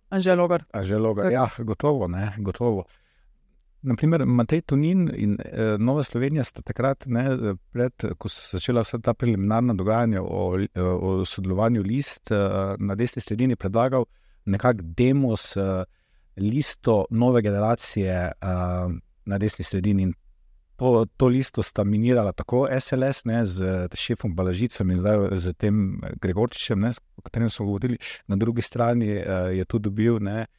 Anže 0.09 0.35
Logar. 0.35 0.65
Anže 0.73 0.99
Logar, 0.99 1.33
ja, 1.33 1.49
gotovo, 1.59 2.09
ne, 2.09 2.33
gotovo. 2.39 2.85
Naprimer, 3.83 4.25
Matej 4.27 4.61
Tunin 4.61 5.11
in 5.15 5.37
eh, 5.45 5.77
Nova 5.79 6.03
Slovenija 6.03 6.45
sta 6.45 6.63
takrat, 6.63 7.07
ne, 7.07 7.25
pred, 7.73 7.93
ko 8.19 8.29
so 8.29 8.43
se 8.43 8.57
začela 8.57 8.83
vsa 8.83 8.99
ta 8.99 9.15
preliminarna 9.15 9.75
dogajanja 9.75 10.23
o, 10.23 10.59
eh, 10.59 10.81
o 10.83 11.25
sodelovanju 11.25 11.83
list, 11.83 12.31
eh, 12.31 12.75
na 12.79 12.95
desni 12.95 13.23
sredini 13.23 13.57
predlagal 13.57 14.07
nekakšen 14.47 14.95
demos 14.97 15.57
eh, 15.57 15.85
listo 16.37 17.05
nove 17.11 17.43
generacije 17.43 18.13
eh, 18.13 18.33
na 19.25 19.39
desni 19.39 19.65
sredini. 19.65 20.03
In 20.03 20.15
to, 20.77 21.07
to 21.17 21.29
listo 21.29 21.63
sta 21.63 21.85
minirala 21.85 22.33
tako 22.33 22.67
SLS 22.81 23.25
ne, 23.25 23.47
z 23.47 23.89
šefom 23.95 24.35
Balažicem 24.37 24.91
in 24.91 25.01
zdaj 25.01 25.29
z 25.33 25.53
tem 25.57 26.01
Gregorčičem, 26.21 26.81
ne, 26.81 26.93
o 27.17 27.25
katerem 27.25 27.51
smo 27.51 27.67
govorili, 27.67 27.99
na 28.27 28.37
drugi 28.37 28.63
strani 28.63 29.11
eh, 29.11 29.25
je 29.57 29.65
tu 29.65 29.79
dobil. 29.79 30.21
Ne, 30.21 30.47
Uh, 30.47 30.56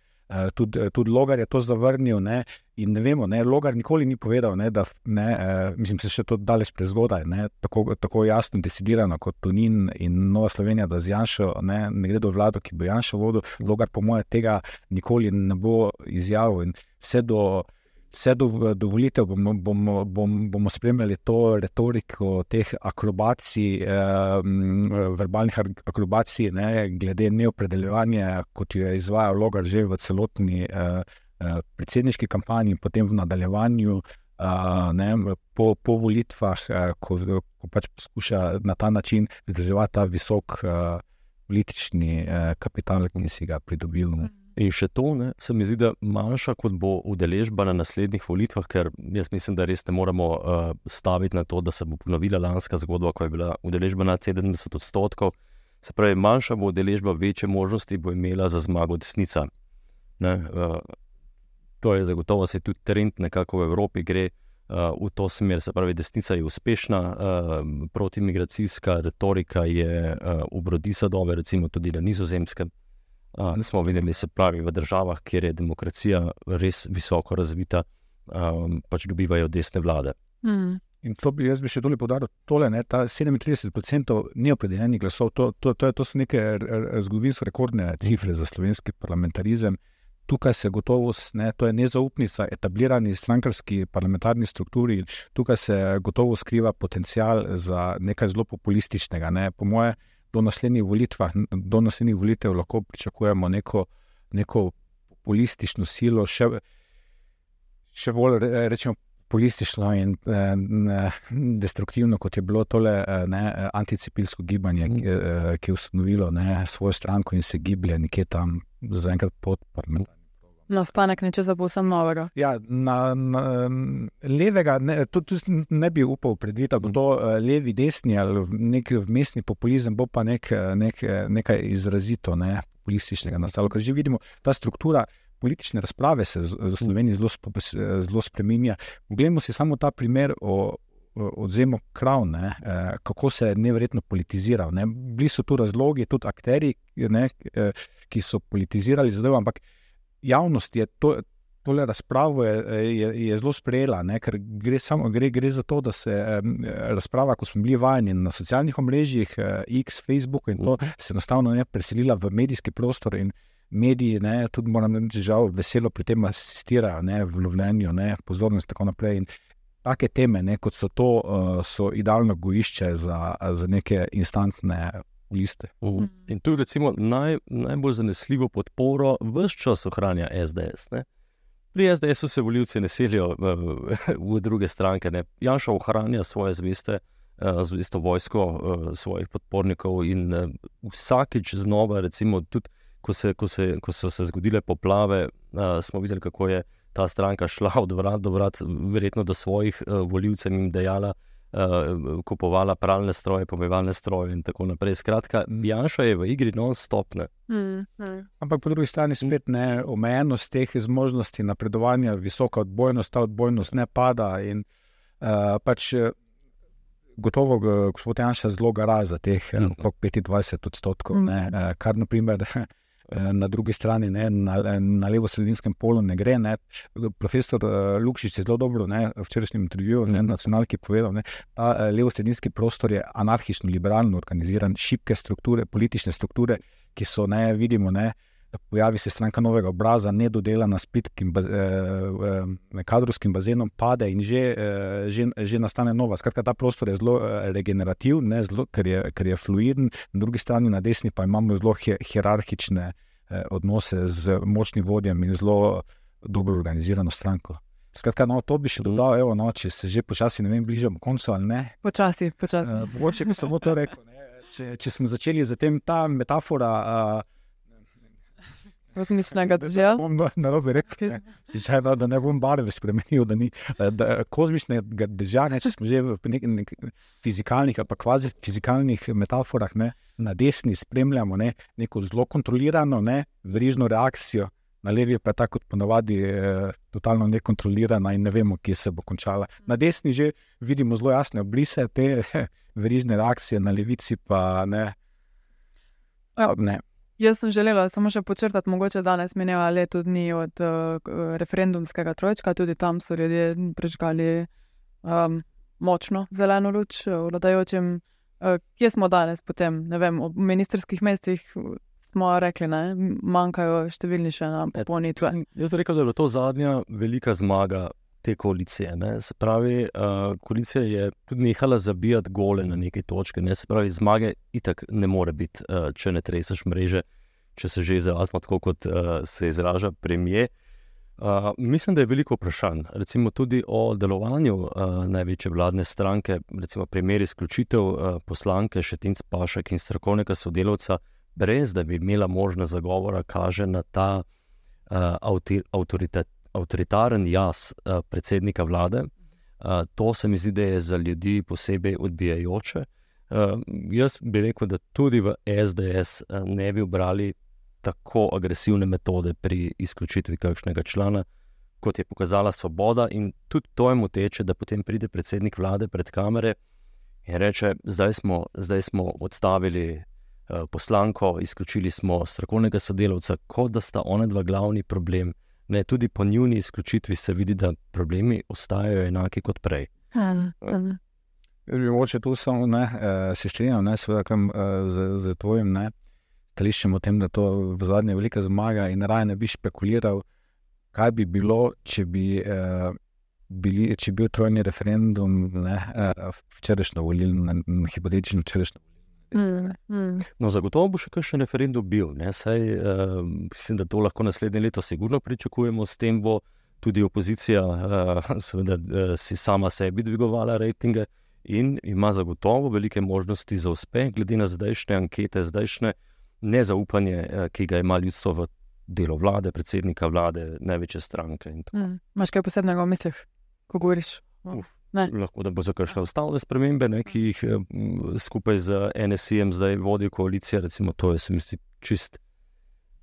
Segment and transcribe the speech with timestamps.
[0.53, 2.43] tudi, tudi Logar je to zavrnil, ne,
[2.77, 6.25] in ne vemo, ne, Logar nikoli ni povedal, ne, da ne, uh, mislim, se še
[6.27, 11.13] to daleč prezgodaj, ne, tako, tako jasno, decidirano kot Tunin in Nova Slovenija, da z
[11.13, 13.45] Janšo ne, ne gre do vlado, ki bo Janšo vodil.
[13.63, 14.59] Logar, po mojem, tega
[14.93, 16.67] nikoli ne bo izjavil.
[16.67, 17.63] In vse do,
[18.17, 24.41] vse do, do volitev bomo, bomo, bomo, bomo spremljali to retoriko teh akrobacij, eh,
[25.19, 31.01] verbalnih akrobacij, ne, glede neopredeljevanja, kot jo je izvajal Logar že v celotni eh,
[31.39, 34.01] eh, predsedniški kampanji, in potem v nadaljevanju.
[34.37, 35.15] Uh, ne,
[35.57, 37.15] po, po volitvah, uh, ko,
[37.57, 40.99] ko pač poskuša na ta način vzdrževati ta visok uh,
[41.49, 44.13] politični uh, kapital, ki si ga pridobil.
[44.13, 44.29] Ne.
[44.57, 48.65] In še to, ne, se mi zdi, da manjša kot bo udeležba na naslednjih volitvah,
[48.65, 52.39] ker jaz mislim, da res ne moremo uh, staviti na to, da se bo ponovila
[52.41, 55.35] lanska zgodba, ko je bila udeležba nad 70 odstotkov.
[55.85, 59.45] Se pravi, manjša bo udeležba, večje možnosti bo imela za zmago desnica.
[60.25, 60.81] Ne, uh,
[61.79, 65.61] to je zagotovo se tudi trend, nekako v Evropi gre uh, v to smer.
[65.61, 72.01] Se pravi, desnica je uspešna, uh, protimigracijska retorika je uh, obrodi sadove, recimo tudi na
[72.01, 72.73] nizozemskem.
[72.73, 72.86] Uh,
[73.63, 77.83] smo videli, se pravi, v državah, kjer je demokracija res visoko razvita,
[78.33, 80.13] um, pač dobivajo desne vlade.
[80.45, 80.77] Mm.
[81.01, 85.51] In to bi jaz bi še dolje podaril, tole, ne, ta 37% neopredeljenih glasov, to,
[85.61, 86.41] to, to, je, to so neke
[87.05, 89.77] zgodovinsko rekordne cifre za slovenski parlamentarizem.
[90.27, 94.97] Tukaj se gotovo, ne, to je nezaupnica etablirani strankarski parlamentarni strukturi,
[95.37, 99.31] tukaj se gotovo skriva potencial za nekaj zelo populističnega.
[99.31, 99.51] Ne.
[99.55, 99.93] Po moje,
[100.33, 103.85] do naslednjih volitev, do naslednjih volitev lahko pričakujemo neko,
[104.31, 104.71] neko
[105.09, 106.49] populistično silo, še,
[107.91, 108.95] še bolj re- rečemo.
[109.27, 111.15] Populistično in eh,
[111.59, 113.41] destruktivno, kot je bilo tole eh, ne,
[113.75, 118.61] anticipilsko gibanje, ki, eh, ki je ustanovilo ne, svojo stranko in se giblje nekje tam,
[118.79, 120.16] zaenkrat pod parlamentarnim.
[120.67, 122.27] Nastanek nečesa povsem novega.
[122.35, 123.43] Ja, na, na
[124.23, 128.91] levega, ne, tudi ne bi upal predvideti, da bo to eh, levi, desni ali nek
[129.07, 133.71] vmesni populizem, bo pa nek, eh, nek, eh, nekaj izrazito ne, populističnega nastalo.
[133.71, 135.05] Ker že vidimo, ta struktura
[135.39, 137.29] politične razprave se v Sloveniji zelo,
[138.01, 138.75] zelo spreminja.
[139.07, 140.75] Poglejmo si samo ta primer o.
[140.75, 140.75] o
[141.17, 144.69] Odzemu krav, ne, eh, kako se je nevrjetno politiziral.
[144.71, 144.83] Ne.
[144.85, 147.71] Bili so tu razlogi, tudi akteri, ne, eh,
[148.09, 149.57] ki so politizirali zadevo, ampak
[150.27, 151.15] javnost je to,
[151.67, 155.81] tole razpravo je, je, je zelo sprejela, ne, ker gre, samo, gre, gre za to,
[155.83, 156.53] da se um,
[156.95, 161.51] razprava, ko smo bili vajeni na socialnih omrežjih, uh, X, Facebook in to, se enostavno
[161.53, 163.33] ne preselila v medijski prostor in
[163.69, 168.69] mediji, ne, tudi moram reči, žal, veselo pri tem asistirajo, ne, v lovljenju, ne, pozornost
[168.69, 169.19] in tako naprej.
[169.23, 169.27] In
[169.83, 173.19] take teme, ne, kot so to, uh, so idealno gojišče za,
[173.59, 174.79] za neke instantne
[175.31, 175.67] liste.
[175.81, 180.91] Uh, in tu recimo naj, najbolj zanesljivo podporo vse čas ohranja SDS.
[180.91, 181.03] Ne?
[181.73, 185.11] Pri SDS-u se volivci ne selijo v, v, v druge stranke.
[185.11, 185.23] Ne?
[185.39, 186.99] Janša ohranja svoje zveste,
[187.37, 190.49] uh, zvesto vojsko uh, svojih podpornikov in uh,
[190.93, 192.69] vsakič znova, recimo tudi
[193.01, 195.29] ko, se, ko, se, ko so se zgodile poplave,
[195.81, 196.63] smo videli, kako je
[196.93, 198.57] ta stranka šla od vrat do vrat,
[198.93, 201.13] verjetno do svojih uh, volivcev in jim dejala,
[201.57, 201.63] uh,
[202.23, 204.95] kupovala pralne stroje, pomivalne stroje in tako naprej.
[204.95, 207.15] Skratka, Janša je v igri non-stop.
[207.15, 207.27] ne.
[207.49, 207.85] Mm.
[207.97, 208.29] Mm.
[208.39, 213.85] Ampak po drugi strani spet ne omejenost teh zmožnosti napredovanja, visoka odbojnost, ta odbojnost ne
[213.87, 214.39] pada.
[214.41, 214.63] In,
[215.21, 216.11] uh, pač, eh,
[217.17, 217.59] gotovo
[217.91, 219.41] gospod Janša zelo gara za teh
[219.71, 221.25] okrog 25 odstotkov, Mhm.
[221.25, 222.37] ne, kar naprimer.
[223.07, 226.37] eh, Na drugi strani, ne, na, na levo-sredinskem polu, ne gre.
[226.39, 226.55] Ne.
[227.17, 230.27] Profesor uh, Lukšič je zelo dobro ne, v včerajšnjem intervjuju na Mhm.
[230.27, 231.21] nacionalki povedal, da
[231.53, 236.57] ta uh, levo-sredinski prostor je anarhično-liberalno organiziran, šibke strukture, politične strukture,
[236.93, 238.13] ki so, ne, vidimo, ne,
[238.69, 241.51] pojavi se stranka novega obraza, nedodelana s pitkim baz, eh,
[242.79, 246.17] eh, kadrovskim bazenom, pade in že, eh, že, že nastane nova.
[246.17, 248.31] Skratka, ta prostor je zelo eh, regenerativen,
[248.71, 252.93] ker, je, ker je fluiden, na drugi strani, na desni, pa imamo zelo hi, hierarhične
[253.29, 255.81] eh, odnose z močnim vodjem in zelo
[256.21, 257.57] dobro organizirano stranko.
[257.97, 258.89] Skratka, no, to bi še Mhm.
[258.91, 261.61] dodal, evo, no, če se že počasi ne vem, bližamo koncu ali ne.
[261.81, 262.69] Počasi, počasi.
[262.71, 264.03] Uh, mogoče bi samo to rekel.
[264.05, 264.13] Ne?
[264.53, 266.69] Če, če smo začeli z tem, ta metafora.
[267.17, 267.21] Uh,
[268.97, 269.93] kozmičnega dežja.
[270.35, 271.21] Na robe rekel, ne.
[271.51, 276.03] Slučajno, da ne bom barve spremenil, da ni da, da, kozmičnega dežja, če smo že
[276.07, 276.75] v nek, nek
[277.25, 283.87] fizikalnih ali kvazi fizikalnih metaforah, ne, na desni spremljamo ne, neko zelo kontrolirano, ne, verižno
[283.91, 284.49] reakcijo,
[284.87, 288.91] na levi pa je tako kot ponavadi eh, totalno nekontrolirana in ne vemo, kje se
[288.91, 289.47] bo končala.
[289.65, 292.23] Na desni že vidimo zelo jasne obrise te
[292.83, 294.93] verižne reakcije, na levici pa ne.
[296.37, 296.53] Ja.
[296.57, 296.79] ne.
[297.17, 302.53] Jaz sem želela samo še počrtati, mogoče danes mineva leto dni od uh, referendumskega trojčka,
[302.53, 304.45] tudi tam so ljudje prežgali
[305.01, 305.41] um,
[305.79, 307.95] močno zeleno luč eh, vladajočim.
[308.37, 309.87] Uh, kje smo danes potem?
[309.89, 311.41] Ne vem, v ministerskih mestih
[312.11, 315.33] smo rekli, da manjkajo številni še na popolnitve.
[315.57, 317.87] Jaz bi rekel, da je bila to zadnja velika zmaga
[318.27, 318.95] te koalicije.
[318.95, 319.21] Ne.
[319.21, 323.41] Se pravi, uh, koalicija je tudi nehala zabijati gole na neke točke.
[323.41, 323.55] Ne.
[323.55, 327.05] Se pravi, zmage itak ne more biti, uh, če ne treseš mreže,
[327.55, 330.47] če se že izražamo tako, kot uh, se izraža premije.
[331.17, 336.85] Uh, mislim, da je veliko vprašanj, recimo tudi o delovanju uh, največje vladne stranke, recimo
[336.85, 340.97] primer izključitev uh, poslanke Šetinc Pašek in strokovnega sodelavca,
[341.35, 348.63] brez da bi imela možnost zagovora, kaže na ta uh, avtoritet, avtoritaren jaz uh, predsednika
[348.63, 349.03] vlade.
[349.03, 352.83] Uh, to se mi zdi, da je za ljudi posebej odbijajoče.
[353.29, 355.33] Uh, jaz bi rekel, da tudi v
[355.65, 357.33] SDS uh, ne bi obrali
[357.81, 361.23] tako agresivne metode pri izključitvi kakšnega člana,
[361.79, 363.07] kot je pokazala Svoboda.
[363.11, 366.53] In tudi to je moteče, da potem pride predsednik vlade pred kamere
[367.25, 373.81] in reče: Zdaj smo, zdaj smo odstavili uh, poslanko, izključili smo strokovnega sodelavca, kot da
[373.81, 375.33] sta ona dva glavni problem.
[375.67, 379.85] Ne, tudi po njuni izključitvi se vidi, da problemi ostajajo enaki kot prej.
[380.11, 380.51] Hmm,
[381.91, 385.89] mogoče tu samo ne, eh, se strinjal ne, seveda, kam, eh, z, z tvojim ne,
[386.57, 390.23] stališčem o tem, da to v zadnje velika zmaga in raje ne bi špekuliral,
[390.97, 392.89] kaj bi bilo, če bi, eh,
[393.47, 397.59] bili, če bi bil trojni referendum ne, eh, včerajšnjo volilno,
[397.93, 398.96] hipotetično včerajšnjo volilno.
[399.35, 400.21] Mm, mm.
[400.39, 402.13] No, zagotovo bo še kakšen referendum bil.
[402.33, 406.39] Saj, uh, mislim, da to lahko naslednje leto sigurno pričakujemo, s tem bo
[406.79, 411.05] tudi opozicija uh, seveda, uh, si sama sebi dvigovala rejtinge
[411.43, 415.93] in ima zagotovo velike možnosti za uspeh, glede na zdajšnje ankete, zdajšnje
[416.41, 418.47] nezaupanje, uh, ki ga ima ljudstvo v
[418.87, 421.51] delo vlade, predsednika vlade, največje stranke.
[421.73, 421.99] Mm.
[422.15, 423.19] Máš kaj posebnega v mislih,
[423.67, 424.19] ko govoriš?
[424.47, 424.76] Uf.
[424.91, 425.09] Ne.
[425.13, 427.57] Lahko da bo za kakšne ustavne spremembe, ne, ki jih eh,
[428.19, 430.61] skupaj z NSI-jem zdaj vodi koalicija.
[430.61, 432.19] Recimo, to je, se mi zdi, čist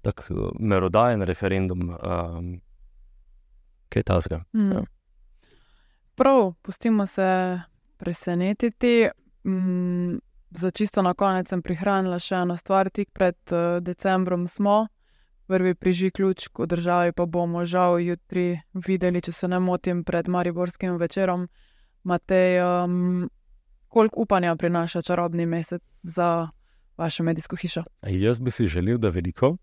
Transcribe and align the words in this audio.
tak 0.03 0.27
eh, 0.31 0.35
merodajen 0.59 1.23
referendum, 1.23 1.91
um, 1.91 2.61
kaj 3.89 4.01
je 4.01 4.05
tasga. 4.05 4.45
Mm. 4.53 4.73
Ja. 4.73 4.85
Prav, 6.15 6.53
pustimo 6.63 7.07
se 7.07 7.61
presenetiti. 7.97 9.09
Mm, 9.45 10.19
za 10.51 10.71
čisto 10.71 11.03
na 11.03 11.15
konec 11.15 11.49
sem 11.49 11.63
prihranila 11.63 12.19
še 12.19 12.45
eno 12.45 12.57
stvar, 12.57 12.91
tik 12.91 13.11
pred 13.13 13.37
uh, 13.51 13.81
decembrom 13.83 14.47
smo. 14.47 14.87
Prvi 15.47 15.75
priži 15.75 16.11
ključ, 16.11 16.47
v 16.59 16.67
državi 16.67 17.13
pa 17.13 17.27
bomo 17.27 17.65
žal 17.69 17.99
jutri 18.01 18.61
videli, 18.73 19.21
če 19.21 19.33
se 19.33 19.49
ne 19.49 19.59
motim, 19.61 20.05
pred 20.05 20.29
Mariborskim 20.29 20.97
večerom. 20.97 21.49
Matej, 22.05 22.61
um, 22.85 23.31
koliko 23.89 24.21
upanja 24.21 24.57
prinaša 24.57 25.03
čarobni 25.03 25.47
mesec 25.47 25.83
za 26.03 26.49
vašo 26.97 27.23
medijsko 27.23 27.57
hišo? 27.57 27.83
Jaz 28.03 28.41
bi 28.41 28.51
si 28.51 28.67
želel, 28.67 28.99
da 28.99 29.09
veliko. 29.09 29.57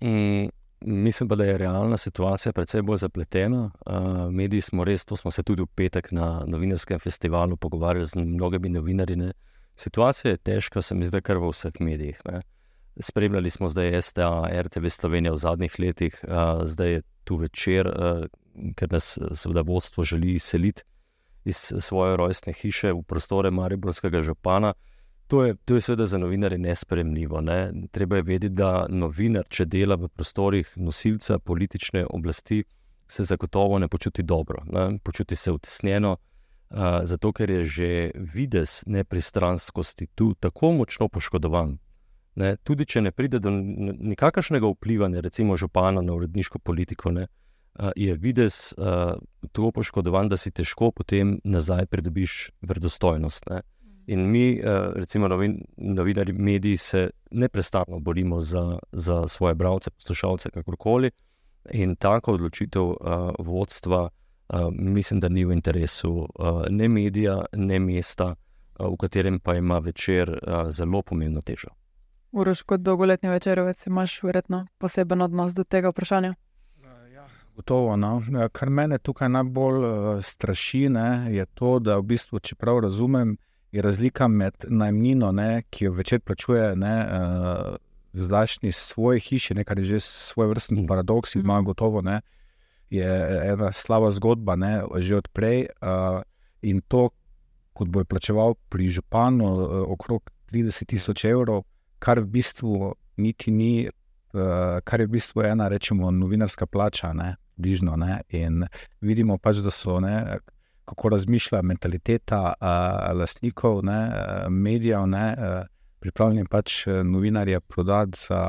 Mm, 0.00 0.48
mislim 0.80 1.28
pa, 1.28 1.36
da 1.36 1.44
je 1.44 1.58
realna 1.58 1.96
situacija 1.96 2.52
precej 2.52 2.82
bolj 2.82 2.96
zapletena. 2.96 3.70
Uh, 3.86 4.32
mediji 4.32 4.60
smo 4.60 4.84
res, 4.84 5.04
to 5.04 5.16
smo 5.16 5.30
se 5.30 5.42
tudi 5.42 5.62
v 5.62 5.66
petek 5.66 6.12
na 6.12 6.44
novinarskem 6.46 6.98
festivalu 6.98 7.56
pogovarjali 7.56 8.06
z 8.06 8.16
mnogimi 8.16 8.68
novinarji. 8.68 9.16
Ne. 9.16 9.32
Situacija 9.74 10.30
je 10.30 10.36
težka, 10.36 10.82
se 10.82 10.94
mi 10.94 11.06
zdi, 11.06 11.22
kar 11.22 11.38
v 11.38 11.48
vseh 11.48 11.80
medijih. 11.80 12.20
Ne. 12.24 12.42
Spremljali 13.00 13.50
smo 13.50 13.68
zdaj 13.68 14.02
STA, 14.02 14.48
RTV 14.62 14.88
Slovenija 14.88 15.32
v 15.32 15.36
zadnjih 15.36 15.80
letih, 15.80 16.20
uh, 16.28 16.64
zdaj 16.64 16.92
je 16.92 17.02
tu 17.24 17.36
večer, 17.36 17.88
uh, 17.88 18.72
ker 18.76 18.92
nas 18.92 19.18
seveda 19.32 19.62
vodstvo 19.62 20.04
želi 20.04 20.38
seliti 20.38 20.82
iz 21.48 21.72
svoje 21.78 22.16
rojstne 22.16 22.52
hiše 22.52 22.92
v 22.92 23.02
prostore 23.02 23.50
Mariborskega 23.50 24.20
župana. 24.22 24.74
To 25.28 25.44
je, 25.44 25.54
to 25.64 25.74
je 25.74 25.80
seveda 25.80 26.06
za 26.06 26.18
novinarje 26.18 26.58
nespremljivo. 26.58 27.40
Ne? 27.40 27.72
Treba 27.90 28.16
je 28.16 28.22
vedeti, 28.22 28.54
da 28.54 28.86
novinar, 28.88 29.44
če 29.48 29.66
dela 29.68 29.96
v 30.00 30.08
prostorih 30.08 30.70
nosilca 30.76 31.38
politične 31.38 32.06
oblasti, 32.10 32.62
se 33.08 33.24
zagotovo 33.24 33.78
ne 33.78 33.88
počuti 33.88 34.22
dobro, 34.22 34.62
ne? 34.64 34.98
počuti 35.04 35.36
se 35.36 35.52
utesnjeno, 35.52 36.16
uh, 36.16 36.78
zato 37.02 37.32
ker 37.32 37.50
je 37.50 37.64
že 37.64 38.10
vides 38.14 38.82
nepristranskosti 38.86 40.06
tu 40.14 40.34
tako 40.34 40.72
močno 40.72 41.08
poškodovan. 41.08 41.78
Ne? 42.34 42.56
Tudi 42.56 42.84
če 42.84 43.00
ne 43.00 43.12
pride 43.12 43.38
do 43.38 43.50
nikakršnega 43.50 44.68
vpliva, 44.76 45.08
ne, 45.08 45.20
recimo 45.20 45.56
župana 45.56 46.02
na 46.02 46.14
uredniško 46.14 46.58
politiko, 46.58 47.10
ne? 47.10 47.26
Uh, 47.78 47.90
je 47.96 48.14
vides 48.14 48.74
uh, 48.78 49.14
tako 49.52 49.70
poškodovan, 49.70 50.28
da 50.28 50.36
si 50.36 50.50
težko 50.50 50.90
potem 50.90 51.38
nazaj 51.44 51.86
pridobiš 51.86 52.50
verodostojnost. 52.60 53.46
Ne? 53.50 53.60
In 54.06 54.30
mi, 54.30 54.60
uh, 54.60 54.92
recimo 54.94 55.28
novin, 55.28 55.60
novinari, 55.76 56.32
mediji, 56.32 56.76
se 56.76 57.10
neprestano 57.30 57.98
borimo 57.98 58.40
za, 58.40 58.78
za 58.92 59.26
svoje 59.28 59.54
bralce, 59.54 59.90
poslušalce, 59.90 60.50
kakorkoli. 60.50 61.10
In 61.72 61.96
tako 61.96 62.32
odločitev 62.32 62.82
uh, 62.82 62.96
vodstva, 63.38 64.08
uh, 64.08 64.60
mislim, 64.72 65.20
da 65.20 65.28
ni 65.28 65.44
v 65.44 65.52
interesu 65.52 66.12
uh, 66.12 66.62
ne 66.70 66.88
medija, 66.88 67.44
ne 67.52 67.78
mesta, 67.78 68.34
uh, 68.34 68.86
v 68.92 68.96
katerem 68.96 69.40
pa 69.40 69.54
ima 69.54 69.78
večer 69.78 70.30
uh, 70.30 70.70
zelo 70.70 71.02
pomembno 71.02 71.40
težo. 71.40 71.68
Uroš, 72.32 72.62
kot 72.62 72.80
dolgoletni 72.80 73.28
večerovec, 73.28 73.86
imaš 73.86 74.22
verjetno 74.22 74.66
poseben 74.78 75.22
odnos 75.22 75.54
do 75.54 75.64
tega 75.64 75.88
vprašanja. 75.88 76.34
Gotovo. 77.58 77.96
No. 77.96 78.22
Kar 78.52 78.70
mene 78.70 78.98
tukaj 79.02 79.28
najbolj 79.28 79.78
uh, 79.82 80.22
straši, 80.22 80.84
ne, 80.94 81.26
je 81.34 81.46
to, 81.58 81.78
da 81.82 81.96
v 81.98 82.04
bistvu, 82.12 82.38
če 82.38 82.54
prav 82.54 82.84
razumem, 82.84 83.34
je 83.74 83.82
razlika 83.82 84.28
med 84.30 84.64
najmnino, 84.70 85.32
ne, 85.34 85.64
ki 85.70 85.88
jo 85.88 85.96
večer 85.98 86.20
plačuje 86.22 86.68
ne, 86.78 86.94
uh, 87.02 87.74
zdajšnji 88.14 88.70
svoje 88.72 89.20
hiše, 89.20 89.56
ne, 89.58 89.64
kar 89.66 89.82
je 89.82 89.88
že 89.90 90.00
svoj 90.06 90.52
vrstni 90.52 90.86
paradoks, 90.86 91.34
ima 91.34 91.58
Mhm. 91.58 91.66
gotovo. 91.66 92.02
Ne, 92.02 92.20
je 92.90 93.10
ena 93.50 93.72
slaba 93.72 94.10
zgodba, 94.10 94.56
ne, 94.56 94.82
že 95.02 95.18
odprej. 95.18 95.66
Uh, 95.82 96.22
in 96.62 96.80
to, 96.88 97.10
kot 97.74 97.88
bo 97.88 98.04
plačeval 98.04 98.54
pri 98.70 98.86
županu, 98.88 99.50
uh, 99.50 99.82
okrog 99.90 100.30
30 100.52 100.86
tisoč 100.94 101.24
evrov, 101.24 101.64
kar 101.98 102.20
v 102.22 102.30
bistvu 102.38 102.94
niti 103.16 103.50
ni 103.50 103.88
uh, 103.88 104.78
kar 104.84 105.00
je 105.00 105.06
v 105.06 105.10
bistvu 105.18 105.42
ena, 105.42 105.68
rečemo, 105.68 106.10
novinarska 106.10 106.66
plača, 106.66 107.12
ne, 107.12 107.34
bližno. 107.58 107.96
Ne, 108.00 108.20
in 108.34 108.64
vidimo 109.04 109.38
pač, 109.38 109.62
da 109.64 109.72
so, 109.74 109.98
ne, 110.04 110.38
kako 110.88 111.12
razmišlja 111.16 111.62
mentaliteta 111.62 112.42
uh, 112.54 113.10
lastnikov, 113.18 113.82
ne, 113.84 114.00
medijev, 114.48 115.06
ne, 115.10 115.26
uh, 115.36 115.60
pripravljeni 116.00 116.48
pač 116.50 116.84
novinarje 117.04 117.60
prodati 117.60 118.26
za. 118.28 118.42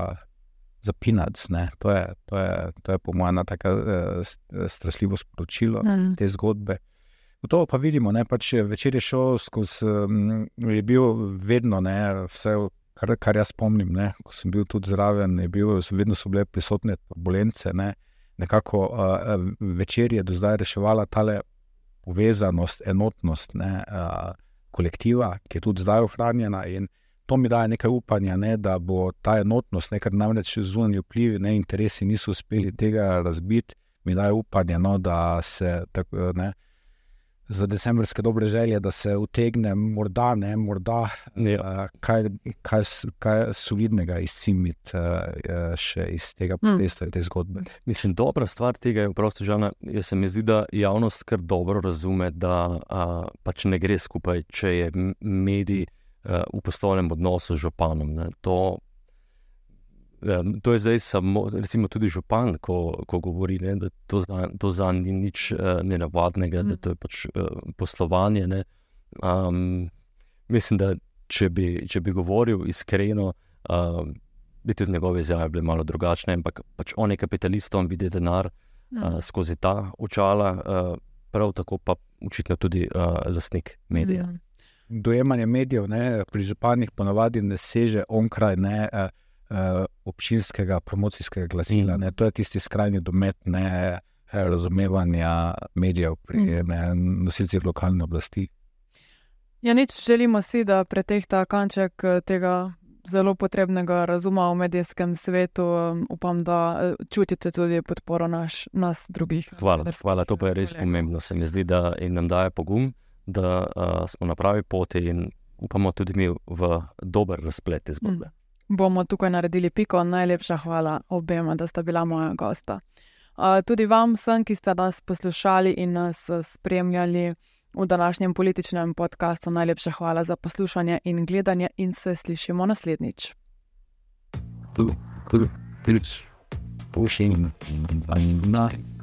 Za 0.80 0.94
pinac, 0.96 1.36
to 1.84 1.90
je, 1.92 2.04
to, 2.32 2.38
je, 2.40 2.52
to 2.88 2.92
je, 2.94 3.00
po 3.04 3.12
mojem, 3.12 3.42
tako 3.46 3.74
uh, 3.76 4.30
strašljivo 4.72 5.18
sporočilo 5.20 5.82
mm. 5.84 6.14
te 6.16 6.28
zgodbe. 6.32 6.78
To 7.48 7.66
pa 7.66 7.78
vidimo, 7.78 8.12
ne, 8.12 8.26
pač 8.28 8.54
večer 8.68 8.96
je 8.96 9.02
šel 9.02 9.38
skozi, 9.40 9.86
um, 9.86 10.48
je 10.58 10.82
bil 10.84 11.04
vedno, 11.40 11.80
ne, 11.80 12.26
vse, 12.28 12.56
kar, 13.00 13.14
kar 13.16 13.40
jaz 13.40 13.54
spomnim, 13.54 13.94
ne, 13.96 14.10
ko 14.24 14.36
sem 14.36 14.52
bil 14.52 14.66
tudi 14.68 14.92
zraven, 14.92 15.38
bil, 15.52 15.78
vedno 15.96 16.18
so 16.20 16.32
bile 16.32 16.44
prisotne 16.46 16.98
turbulence. 17.08 17.72
Ne, 17.74 17.94
nekako 18.40 18.86
uh, 18.88 19.50
večer 19.60 20.14
je 20.14 20.24
do 20.24 20.34
zdaj 20.34 20.58
reševala 20.58 21.06
ta 21.06 21.42
povezanost, 22.02 22.82
enotnost 22.86 23.54
ne, 23.54 23.84
uh, 23.88 24.32
kolektiva, 24.72 25.38
ki 25.48 25.58
je 25.58 25.62
tudi 25.62 25.82
zdaj 25.82 26.08
ohranjena. 26.08 26.66
In 26.66 26.88
to 27.26 27.38
mi 27.38 27.50
daje 27.50 27.68
nekaj 27.68 27.92
upanja, 27.92 28.38
ne, 28.38 28.58
da 28.58 28.80
bo 28.80 29.12
ta 29.12 29.38
enotnost, 29.40 29.92
nekaj 29.92 30.16
namreč 30.16 30.58
zunanji 30.58 31.04
vplivi, 31.04 31.40
ne 31.40 31.56
interesi 31.56 32.06
niso 32.06 32.32
uspeli 32.32 32.72
tega 32.76 33.22
razbiti, 33.22 33.76
mi 34.04 34.16
daje 34.16 34.32
upanje, 34.32 34.80
no, 34.80 34.98
da 34.98 35.42
se 35.42 35.84
tako. 35.92 36.32
Ne, 36.36 36.54
za 37.50 37.66
decembrske 37.68 38.22
dobre 38.22 38.46
želje, 38.46 38.80
da 38.80 38.92
se 38.92 39.18
utegne, 39.18 39.76
morda 39.76 40.36
ne, 40.36 40.56
morda 40.58 41.10
ja. 41.36 41.62
uh, 41.62 41.90
kaj, 42.00 42.24
kaj, 42.62 42.82
kaj 43.20 43.54
solidnega 43.54 44.20
izcimiti 44.20 44.98
uh, 44.98 45.74
še 45.78 46.06
iz 46.14 46.34
tega 46.38 46.60
hmm. 46.62 46.78
protesta 46.78 47.08
in 47.08 47.12
te 47.12 47.24
zgodbe. 47.26 47.64
Mislim, 47.90 48.14
dobra 48.14 48.48
stvar 48.48 48.78
tega 48.78 49.08
je, 49.08 49.14
prosto, 49.14 49.46
žalna, 49.46 49.72
se 50.02 50.16
mi 50.16 50.28
zdi, 50.28 50.44
da 50.46 50.64
javnost 50.72 51.24
kar 51.24 51.42
dobro 51.42 51.82
razume, 51.82 52.30
da 52.32 52.56
uh, 52.78 53.26
pač 53.44 53.66
ne 53.66 53.80
gre 53.82 53.98
skupaj, 53.98 54.46
če 54.54 54.76
je 54.76 54.92
medij 55.20 55.88
uh, 55.88 56.44
v 56.54 56.62
poslovnem 56.64 57.10
odnosu 57.12 57.58
z 57.58 57.66
županom. 57.66 58.14
Ne. 58.14 58.30
To 58.46 58.78
Ja, 60.22 60.44
to 60.62 60.74
je 60.74 60.80
zdaj 60.80 61.00
samo, 61.00 61.50
recimo, 61.50 61.88
tudi 61.88 62.08
župan, 62.08 62.58
ko, 62.62 63.04
ko 63.08 63.20
govori, 63.20 63.60
ne, 63.60 63.76
da 63.76 63.90
to 64.08 64.20
za, 64.20 64.50
to 64.60 64.70
za 64.70 64.92
ni 64.92 65.12
nič 65.12 65.52
uh, 65.52 65.80
nenavadnega, 65.84 66.64
mm. 66.64 66.70
da 66.70 66.76
to 66.76 66.90
je 66.90 66.96
pač 66.96 67.26
uh, 67.26 67.48
poslovanje. 67.78 68.64
Um, 69.24 69.90
mislim, 70.48 70.78
da 70.78 70.94
če 71.28 71.50
bi, 71.50 71.68
če 71.88 72.02
bi 72.04 72.12
govoril 72.12 72.66
iskreno, 72.68 73.32
uh, 73.70 74.02
bi 74.64 74.76
tudi 74.76 74.92
njegove 74.92 75.24
izjave 75.24 75.50
bile 75.50 75.64
malo 75.64 75.84
drugačne, 75.88 76.36
ampak 76.36 76.62
pač 76.76 76.94
on 76.98 77.12
je 77.12 77.18
kapitalist, 77.18 77.76
on 77.76 77.88
vidi 77.88 78.10
denar 78.10 78.50
mm. 78.50 78.98
uh, 79.04 79.22
skozi 79.24 79.56
ta 79.56 79.92
očala, 79.98 80.52
uh, 80.52 80.92
prav 81.32 81.54
tako 81.56 81.78
pa 81.78 81.96
očitno 82.26 82.60
tudi 82.60 82.84
uh, 82.92 83.22
lastnik 83.32 83.78
medijev. 83.88 84.26
Mm. 84.26 84.40
Dojemanje 84.90 85.46
medijev 85.46 85.88
ne, 85.88 86.26
pri 86.32 86.44
županih 86.44 86.92
ponavadi 86.92 87.42
ne 87.42 87.58
seže 87.58 88.04
onkraj. 88.10 88.58
Ne, 88.58 88.90
uh, 88.92 89.08
občinskega 90.06 90.80
promocijskega 90.80 91.48
glasila. 91.48 91.98
Mm. 91.98 92.14
To 92.16 92.26
je 92.26 92.32
tisti 92.32 92.60
skrajni 92.60 93.02
domet 93.02 93.38
ne, 93.46 94.00
razumevanja 94.32 95.54
medijev 95.76 96.16
pri 96.16 96.40
mm. 96.40 97.24
nosilcih 97.24 97.66
lokalne 97.66 98.04
oblasti. 98.04 98.48
Ja, 99.62 99.74
nič 99.74 100.06
želimo 100.06 100.42
si, 100.42 100.64
da 100.64 100.84
pretehta 100.86 101.46
kanček 101.46 102.04
eh, 102.04 102.22
tega 102.22 102.74
zelo 103.08 103.36
potrebnega 103.36 104.06
razuma 104.06 104.52
v 104.52 104.56
medijskem 104.56 105.16
svetu. 105.16 105.66
Upam, 106.10 106.44
da 106.44 106.80
eh, 106.82 106.94
čutite 107.10 107.52
tudi 107.52 107.82
podporo 107.82 108.28
naš, 108.28 108.68
nas 108.74 109.06
drugih. 109.10 109.50
Hvala, 109.60 109.86
hvala, 110.02 110.26
to 110.26 110.38
pa 110.38 110.48
je 110.48 110.54
res 110.54 110.74
pomembno. 110.74 111.20
Se 111.20 111.36
mi 111.36 111.46
zdi, 111.46 111.64
da 111.64 111.94
nam 112.10 112.28
daje 112.28 112.50
pogum, 112.50 112.94
da 113.26 113.68
uh, 113.76 114.10
smo 114.10 114.28
na 114.28 114.36
pravi 114.36 114.64
poti 114.64 115.00
in 115.00 115.30
upamo 115.58 115.92
tudi 115.92 116.14
mi 116.16 116.28
v 116.30 116.82
dober 117.04 117.40
razplet 117.44 117.90
zgodbe. 117.92 118.26
Mm 118.26 118.39
bomo 118.70 119.04
tukaj 119.04 119.30
naredili 119.30 119.70
piko. 119.70 120.04
Najlepša 120.04 120.58
hvala 120.58 121.02
obema, 121.10 121.56
da 121.56 121.68
sta 121.68 121.84
bila 121.84 122.06
moja 122.06 122.34
gosta. 122.34 122.80
Tudi 123.66 123.86
vam, 123.86 124.14
vsem, 124.14 124.44
ki 124.44 124.56
ste 124.56 124.76
nas 124.76 125.02
poslušali 125.02 125.72
in 125.78 125.94
nas 125.94 126.30
spremljali 126.44 127.36
v 127.74 127.86
današnjem 127.86 128.34
političnem 128.34 128.94
podkastu, 128.94 129.52
najlepša 129.52 129.92
hvala 129.92 130.24
za 130.24 130.36
poslušanje 130.36 131.00
in 131.04 131.26
gledanje, 131.26 131.68
in 131.78 131.94
se 131.94 132.16
slišimo 132.16 132.66
naslednjič. 132.66 133.34
Hvala. 138.46 138.99